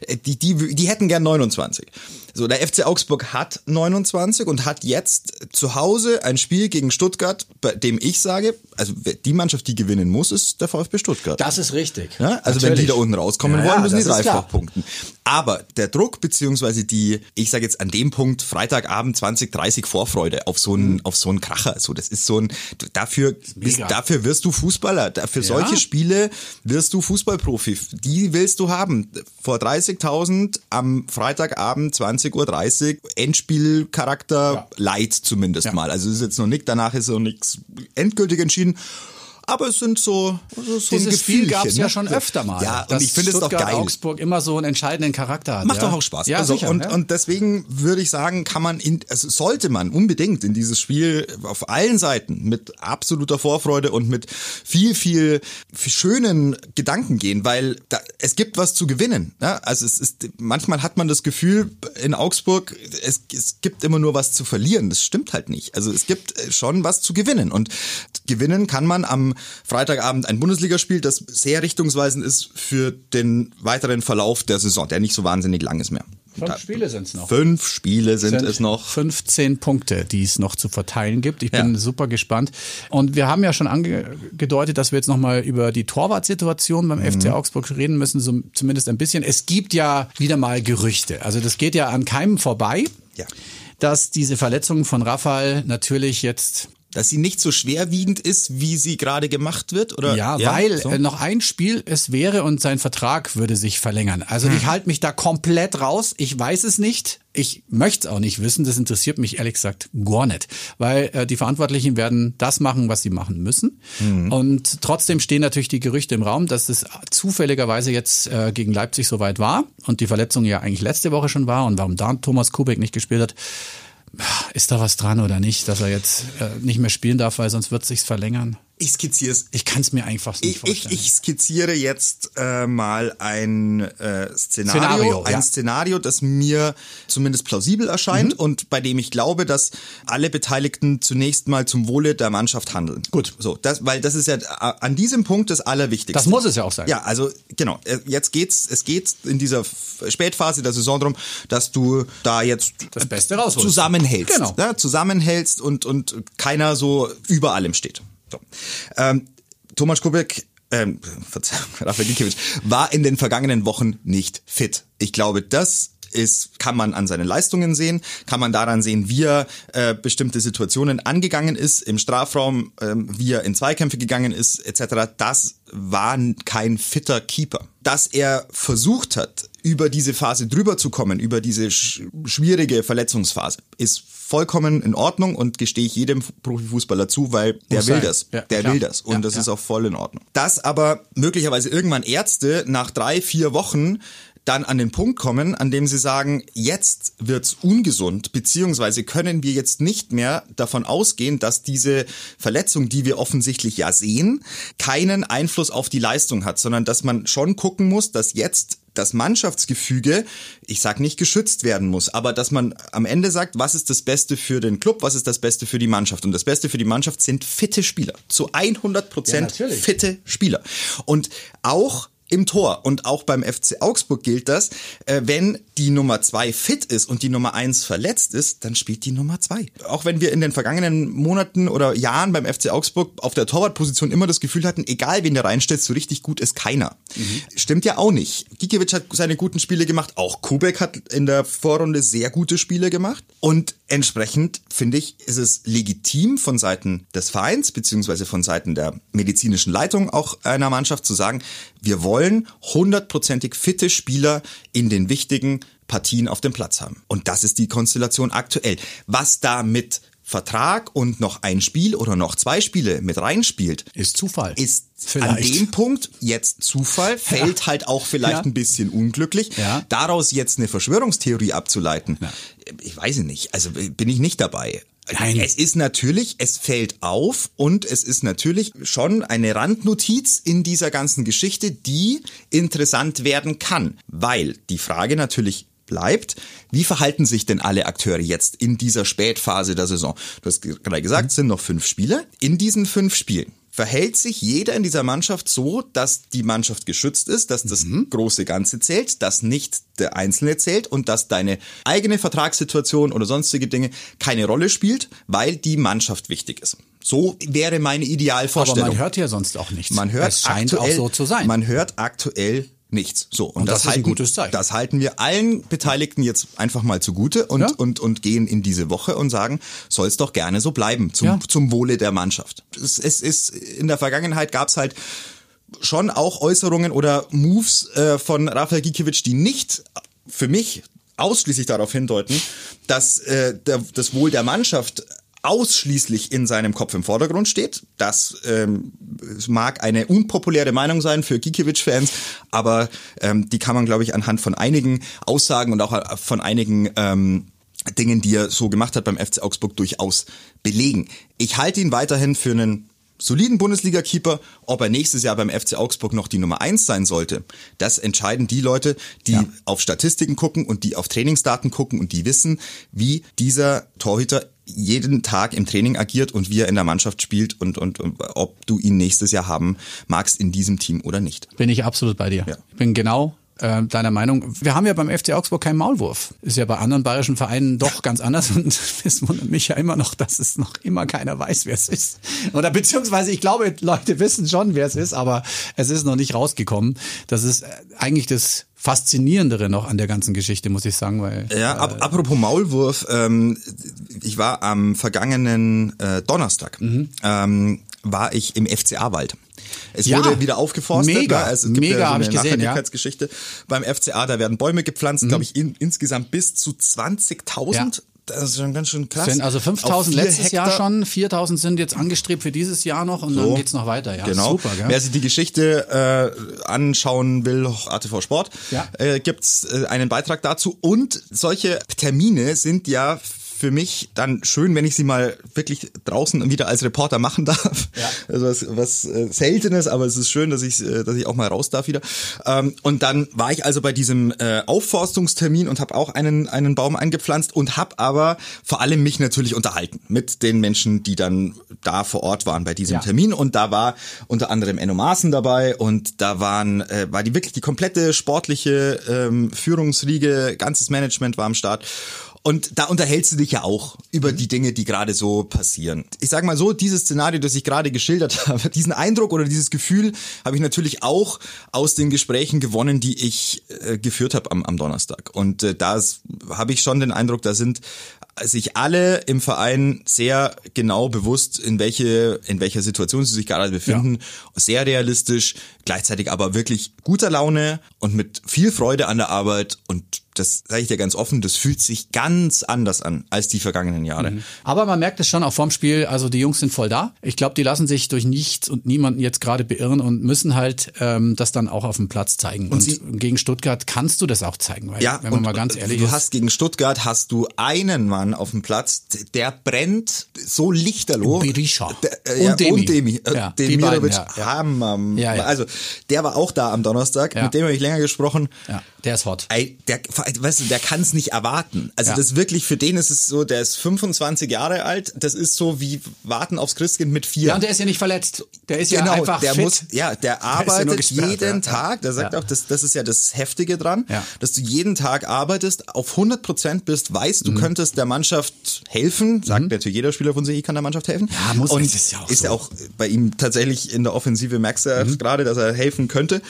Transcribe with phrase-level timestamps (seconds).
[0.07, 1.85] äh, die, die, die hätten gern 29.
[2.33, 7.45] So, der FC Augsburg hat 29 und hat jetzt zu Hause ein Spiel gegen Stuttgart,
[7.59, 8.93] bei dem ich sage, also
[9.25, 11.39] die Mannschaft, die gewinnen muss, ist der VfB Stuttgart.
[11.39, 12.11] Das ist richtig.
[12.19, 12.39] Ja?
[12.43, 12.63] Also Natürlich.
[12.63, 14.83] wenn die da unten rauskommen ja, wollen, müssen die dreifach punkten.
[15.23, 20.47] Aber der Druck beziehungsweise die, ich sage jetzt an dem Punkt Freitagabend 20, 30 Vorfreude
[20.47, 21.01] auf so einen, mhm.
[21.03, 21.79] auf so einen Kracher.
[21.79, 22.51] So, das ist so ein,
[22.93, 25.13] dafür, bist, dafür wirst du Fußballer.
[25.27, 25.45] Für ja.
[25.45, 26.29] solche Spiele
[26.63, 27.77] wirst du Fußballprofi.
[27.91, 29.09] Die willst du haben.
[29.41, 34.67] Vor 30.000 am Freitagabend 20 20.30 Uhr, Endspielcharakter ja.
[34.77, 35.73] light zumindest ja.
[35.73, 35.91] mal.
[35.91, 37.59] Also es ist jetzt noch nicht, danach ist noch nichts
[37.95, 38.77] endgültig entschieden
[39.47, 41.89] aber es sind so, so, Dieses Spiel gab es ja ne?
[41.89, 42.63] schon öfter mal.
[42.63, 43.73] Ja, und ich finde es doch geil.
[43.73, 45.65] Augsburg immer so einen entscheidenden Charakter hat.
[45.65, 45.89] Macht ja?
[45.89, 46.27] doch auch Spaß.
[46.27, 46.91] Ja, also, sicher, und, ja.
[46.91, 51.27] und deswegen würde ich sagen, kann man, in, also sollte man unbedingt in dieses Spiel
[51.43, 55.41] auf allen Seiten mit absoluter Vorfreude und mit viel, viel,
[55.73, 59.33] viel schönen Gedanken gehen, weil da, es gibt was zu gewinnen.
[59.41, 59.57] Ja?
[59.57, 61.71] Also es ist, manchmal hat man das Gefühl
[62.01, 64.89] in Augsburg, es, es gibt immer nur was zu verlieren.
[64.89, 65.75] Das stimmt halt nicht.
[65.75, 67.69] Also es gibt schon was zu gewinnen und
[68.27, 69.30] gewinnen kann man am
[69.63, 75.13] Freitagabend ein Bundesligaspiel, das sehr richtungsweisend ist für den weiteren Verlauf der Saison, der nicht
[75.13, 76.05] so wahnsinnig lang ist mehr.
[76.33, 77.27] Fünf Spiele sind es noch.
[77.27, 78.87] Fünf Spiele sind, sind, es noch.
[78.87, 81.43] 15 Punkte, die es noch zu verteilen gibt.
[81.43, 81.79] Ich bin ja.
[81.79, 82.51] super gespannt.
[82.89, 87.11] Und wir haben ja schon angedeutet, dass wir jetzt nochmal über die Torwartsituation beim mhm.
[87.11, 89.23] FC Augsburg reden müssen, so zumindest ein bisschen.
[89.23, 91.23] Es gibt ja wieder mal Gerüchte.
[91.25, 92.85] Also das geht ja an keinem vorbei.
[93.15, 93.25] Ja.
[93.79, 98.97] Dass diese Verletzung von Rafael natürlich jetzt dass sie nicht so schwerwiegend ist, wie sie
[98.97, 99.97] gerade gemacht wird?
[99.97, 100.15] Oder?
[100.15, 100.89] Ja, weil so?
[100.89, 104.23] Äh, noch ein Spiel es wäre und sein Vertrag würde sich verlängern.
[104.23, 104.57] Also hm.
[104.57, 106.13] ich halte mich da komplett raus.
[106.17, 107.19] Ich weiß es nicht.
[107.33, 108.65] Ich möchte es auch nicht wissen.
[108.65, 110.47] Das interessiert mich ehrlich gesagt gar nicht.
[110.77, 113.79] Weil äh, die Verantwortlichen werden das machen, was sie machen müssen.
[113.99, 114.31] Hm.
[114.31, 119.07] Und trotzdem stehen natürlich die Gerüchte im Raum, dass es zufälligerweise jetzt äh, gegen Leipzig
[119.07, 122.51] soweit war und die Verletzung ja eigentlich letzte Woche schon war und warum da Thomas
[122.51, 123.35] Kubek nicht gespielt hat
[124.53, 127.49] ist da was dran oder nicht, dass er jetzt äh, nicht mehr spielen darf, weil
[127.49, 128.57] sonst wird sich's verlängern?
[128.81, 129.45] Ich skizziere es.
[129.51, 130.95] Ich kann es mir einfach nicht ich, vorstellen.
[130.95, 135.41] Ich, ich skizziere jetzt äh, mal ein äh, Szenario, Szenario ein ja.
[135.41, 136.73] Szenario, das mir
[137.05, 138.39] zumindest plausibel erscheint mhm.
[138.39, 139.69] und bei dem ich glaube, dass
[140.07, 143.03] alle Beteiligten zunächst mal zum Wohle der Mannschaft handeln.
[143.11, 143.35] Gut.
[143.37, 144.39] So, das, weil das ist ja äh,
[144.79, 146.13] an diesem Punkt das Allerwichtigste.
[146.13, 146.87] Das muss es ja auch sein.
[146.87, 147.79] Ja, also genau.
[147.83, 149.63] Äh, jetzt geht's, es geht in dieser
[150.07, 151.15] Spätphase der Saison darum,
[151.49, 153.61] dass du da jetzt das Beste rausholst.
[153.61, 154.37] zusammenhältst.
[154.37, 154.55] Genau.
[154.57, 158.01] Ja, zusammenhältst und und keiner so über allem steht.
[158.31, 158.39] So.
[158.97, 159.27] Ähm,
[159.75, 164.85] Thomas Kubek ähm, Verzeihung, Rafael Gikiewicz, war in den vergangenen Wochen nicht fit.
[164.97, 169.23] Ich glaube, das ist, kann man an seinen Leistungen sehen, kann man daran sehen, wie
[169.23, 174.59] er äh, bestimmte Situationen angegangen ist im Strafraum, äh, wie er in Zweikämpfe gegangen ist,
[174.59, 175.11] etc.
[175.17, 177.67] Das war kein fitter Keeper.
[177.81, 183.59] Dass er versucht hat, über diese Phase drüber zu kommen, über diese sch schwierige Verletzungsphase,
[183.77, 188.03] ist vollkommen in Ordnung und gestehe ich jedem Profifußballer zu, weil der Muss will sein.
[188.03, 188.27] das.
[188.31, 188.73] Ja, der klar.
[188.73, 189.41] will das und ja, das ja.
[189.41, 190.23] ist auch voll in Ordnung.
[190.33, 193.99] Dass aber möglicherweise irgendwann Ärzte nach drei, vier Wochen
[194.45, 199.51] dann an den Punkt kommen, an dem sie sagen, jetzt wird's ungesund, beziehungsweise können wir
[199.51, 202.05] jetzt nicht mehr davon ausgehen, dass diese
[202.39, 204.43] Verletzung, die wir offensichtlich ja sehen,
[204.79, 209.13] keinen Einfluss auf die Leistung hat, sondern dass man schon gucken muss, dass jetzt das
[209.13, 210.25] Mannschaftsgefüge,
[210.67, 214.01] ich sag nicht geschützt werden muss, aber dass man am Ende sagt, was ist das
[214.01, 216.25] Beste für den Club, was ist das Beste für die Mannschaft?
[216.25, 218.13] Und das Beste für die Mannschaft sind fitte Spieler.
[218.27, 220.61] Zu 100 Prozent ja, fitte Spieler.
[221.05, 221.29] Und
[221.61, 222.85] auch im Tor.
[222.85, 224.69] Und auch beim FC Augsburg gilt das,
[225.05, 229.05] äh, wenn die Nummer zwei fit ist und die Nummer eins verletzt ist, dann spielt
[229.05, 229.65] die Nummer zwei.
[229.87, 234.11] Auch wenn wir in den vergangenen Monaten oder Jahren beim FC Augsburg auf der Torwartposition
[234.11, 236.97] immer das Gefühl hatten, egal wen der reinstellt, so richtig gut ist keiner.
[237.15, 237.41] Mhm.
[237.55, 238.47] Stimmt ja auch nicht.
[238.59, 242.89] Gikiewicz hat seine guten Spiele gemacht, auch Kubek hat in der Vorrunde sehr gute Spiele
[242.89, 243.23] gemacht.
[243.39, 248.99] Und entsprechend finde ich, ist es legitim von Seiten des Vereins beziehungsweise von Seiten der
[249.11, 251.41] medizinischen Leitung auch einer Mannschaft zu sagen,
[251.81, 252.20] wir wollen
[252.61, 254.41] hundertprozentig fitte Spieler
[254.73, 257.03] in den wichtigen Partien auf dem Platz haben.
[257.07, 258.77] Und das ist die Konstellation aktuell.
[259.07, 264.15] Was da mit Vertrag und noch ein Spiel oder noch zwei Spiele mit reinspielt, ist
[264.15, 264.53] Zufall.
[264.55, 265.29] Ist vielleicht.
[265.29, 267.67] an dem Punkt jetzt Zufall, fällt ja.
[267.67, 268.41] halt auch vielleicht ja.
[268.41, 269.57] ein bisschen unglücklich.
[269.57, 269.83] Ja.
[269.89, 272.17] Daraus jetzt eine Verschwörungstheorie abzuleiten,
[272.81, 274.81] ich weiß nicht, also bin ich nicht dabei.
[275.13, 275.39] Nein.
[275.39, 280.91] Es ist natürlich, es fällt auf und es ist natürlich schon eine Randnotiz in dieser
[280.91, 286.37] ganzen Geschichte, die interessant werden kann, weil die Frage natürlich bleibt,
[286.71, 290.15] wie verhalten sich denn alle Akteure jetzt in dieser Spätphase der Saison?
[290.41, 292.25] Du hast gerade gesagt, es sind noch fünf Spiele.
[292.39, 297.29] In diesen fünf Spielen verhält sich jeder in dieser Mannschaft so, dass die Mannschaft geschützt
[297.29, 298.09] ist, dass das mhm.
[298.09, 303.67] große Ganze zählt, dass nicht der Einzelne zählt und dass deine eigene Vertragssituation oder sonstige
[303.67, 306.77] Dinge keine Rolle spielt, weil die Mannschaft wichtig ist.
[307.03, 308.83] So wäre meine Idealvorstellung.
[308.83, 309.95] Aber man hört ja sonst auch nichts.
[309.95, 311.47] Man hört es scheint aktuell, auch so zu sein.
[311.47, 313.27] Man hört aktuell nichts.
[313.31, 314.51] So und, und das, das halten, ein gutes Zeichen.
[314.51, 317.71] Das halten wir allen Beteiligten jetzt einfach mal zugute und ja?
[317.77, 321.27] und und gehen in diese Woche und sagen, soll es doch gerne so bleiben zum
[321.27, 321.39] ja.
[321.47, 322.63] zum Wohle der Mannschaft.
[322.75, 324.95] Es, es ist in der Vergangenheit gab es halt
[325.79, 329.83] schon auch Äußerungen oder Moves äh, von Rafael Gikiewicz, die nicht
[330.27, 330.83] für mich
[331.17, 332.41] ausschließlich darauf hindeuten,
[332.87, 335.03] dass äh, der, das Wohl der Mannschaft
[335.43, 337.83] ausschließlich in seinem Kopf im Vordergrund steht.
[337.97, 338.93] Das ähm,
[339.47, 342.11] mag eine unpopuläre Meinung sein für Gikiewicz-Fans,
[342.51, 342.89] aber
[343.21, 346.91] ähm, die kann man, glaube ich, anhand von einigen Aussagen und auch äh, von einigen
[346.95, 347.47] ähm,
[347.97, 350.25] Dingen, die er so gemacht hat beim FC Augsburg, durchaus
[350.61, 351.07] belegen.
[351.37, 352.89] Ich halte ihn weiterhin für einen
[353.21, 357.43] soliden Bundesliga-Keeper, ob er nächstes Jahr beim FC Augsburg noch die Nummer eins sein sollte,
[357.77, 358.95] das entscheiden die Leute,
[359.27, 359.45] die ja.
[359.65, 362.59] auf Statistiken gucken und die auf Trainingsdaten gucken und die wissen,
[362.91, 367.59] wie dieser Torhüter jeden Tag im Training agiert und wie er in der Mannschaft spielt
[367.59, 371.55] und, und, und ob du ihn nächstes Jahr haben magst in diesem Team oder nicht.
[371.57, 372.45] Bin ich absolut bei dir.
[372.47, 372.57] Ja.
[372.69, 374.53] Ich bin genau äh, deiner Meinung.
[374.59, 376.33] Wir haben ja beim FC Augsburg keinen Maulwurf.
[376.41, 378.67] Ist ja bei anderen bayerischen Vereinen doch ganz anders und
[379.03, 382.19] es wundert mich ja immer noch, dass es noch immer keiner weiß, wer es ist.
[382.53, 385.43] Oder beziehungsweise ich glaube, Leute wissen schon, wer es ist, aber
[385.75, 386.97] es ist noch nicht rausgekommen.
[387.27, 387.63] Das ist
[387.97, 391.45] eigentlich das Faszinierendere noch an der ganzen Geschichte, muss ich sagen, weil.
[391.55, 393.55] Ja, ab, äh, apropos Maulwurf, ähm,
[394.23, 397.09] ich war am vergangenen äh, Donnerstag, mhm.
[397.21, 399.35] ähm, war ich im FCA-Wald.
[399.93, 401.15] Es ja, wurde wieder aufgeforstet.
[401.15, 403.31] Mega, also es gibt mega, ja so eine ich gesehen, Nachhaltigkeitsgeschichte ja.
[403.67, 404.25] beim FCA.
[404.25, 405.29] Da werden Bäume gepflanzt, mhm.
[405.29, 407.73] glaube ich, in, insgesamt bis zu 20.000.
[407.73, 407.89] Ja.
[408.27, 409.25] Das ist schon ganz schön krass.
[409.25, 410.67] Sind also 5000 letztes Hektar.
[410.67, 413.87] Jahr schon, 4000 sind jetzt angestrebt für dieses Jahr noch und so, dann geht's noch
[413.87, 414.15] weiter.
[414.15, 414.51] Ja, genau.
[414.51, 414.69] super.
[414.77, 414.85] Gell?
[414.87, 416.33] Wer sich die Geschichte
[416.63, 418.87] äh, anschauen will, ATV Sport, ja.
[418.99, 420.77] äh, gibt's äh, einen Beitrag dazu.
[420.81, 423.19] Und solche Termine sind ja
[423.61, 427.89] für mich dann schön, wenn ich sie mal wirklich draußen wieder als Reporter machen darf.
[427.95, 428.09] Ja.
[428.27, 431.35] Also was, was äh, Seltenes, aber es ist schön, dass ich, äh, dass ich auch
[431.35, 432.01] mal raus darf wieder.
[432.47, 436.73] Ähm, und dann war ich also bei diesem äh, Aufforstungstermin und habe auch einen, einen
[436.73, 441.53] Baum eingepflanzt und habe aber vor allem mich natürlich unterhalten mit den Menschen, die dann
[441.83, 443.01] da vor Ort waren bei diesem ja.
[443.01, 443.31] Termin.
[443.31, 443.93] Und da war
[444.25, 448.99] unter anderem Enno Maaßen dabei und da waren, äh, war die wirklich die komplette sportliche
[449.07, 451.85] ähm, Führungsriege, ganzes Management war am Start.
[452.43, 454.37] Und da unterhältst du dich ja auch über mhm.
[454.37, 456.05] die Dinge, die gerade so passieren.
[456.19, 459.69] Ich sage mal so, dieses Szenario, das ich gerade geschildert habe, diesen Eindruck oder dieses
[459.69, 461.39] Gefühl habe ich natürlich auch
[461.71, 465.29] aus den Gesprächen gewonnen, die ich äh, geführt habe am, am Donnerstag.
[465.33, 466.01] Und äh, da
[466.49, 467.81] habe ich schon den Eindruck, da sind
[468.41, 473.71] sich alle im Verein sehr genau bewusst, in welche, in welcher Situation sie sich gerade
[473.71, 474.15] befinden.
[474.15, 474.21] Ja.
[474.55, 480.20] Sehr realistisch, gleichzeitig aber wirklich guter Laune und mit viel Freude an der Arbeit und
[480.35, 484.05] das sage ich dir ganz offen, das fühlt sich ganz anders an als die vergangenen
[484.05, 484.31] Jahre.
[484.31, 484.43] Mhm.
[484.63, 487.13] Aber man merkt es schon auch vorm Spiel, also die Jungs sind voll da.
[487.21, 490.93] Ich glaube, die lassen sich durch nichts und niemanden jetzt gerade beirren und müssen halt
[490.99, 492.65] ähm, das dann auch auf dem Platz zeigen.
[492.65, 495.53] Und, und sie, gegen Stuttgart kannst du das auch zeigen, weil ja, wenn man mal
[495.53, 496.09] ganz ehrlich du ist.
[496.09, 501.39] Du hast gegen Stuttgart hast du einen Mann auf dem Platz, der brennt so lichterloh.
[501.39, 501.89] Berisha.
[502.03, 502.71] Der, äh, und, Demi.
[502.71, 503.21] und Demi.
[503.25, 504.63] Äh, ja, Demirovic ja, ja.
[505.15, 505.43] Ja, ja.
[505.43, 505.65] Also
[506.09, 508.49] der war auch da am Donnerstag, mit dem habe ich länger gesprochen.
[508.67, 508.81] Ja.
[509.03, 509.47] Der ist hot.
[509.49, 511.91] Ey, der, weißt du, der kann es nicht erwarten.
[511.95, 512.17] Also ja.
[512.17, 515.79] das wirklich, für den ist es so, der ist 25 Jahre alt, das ist so
[515.79, 517.49] wie warten aufs Christkind mit vier.
[517.49, 518.45] Ja, und der ist ja nicht verletzt.
[518.69, 519.63] Der ist genau, ja einfach der fit.
[519.63, 521.61] Muss, ja, der arbeitet ja jeden.
[521.61, 524.05] Tag, der sagt auch, das, das ist ja das Heftige dran,
[524.39, 527.55] dass du jeden Tag arbeitest, auf 100 Prozent bist, weißt, du mhm.
[527.55, 529.67] könntest der Mannschaft helfen, sagt mhm.
[529.69, 531.29] natürlich jeder Spieler von sich, ich kann der Mannschaft helfen.
[531.31, 532.49] Ja, muss und ist ja auch ist so.
[532.49, 535.17] auch bei ihm tatsächlich in der Offensive merkst du mhm.
[535.17, 536.41] gerade, dass er helfen könnte.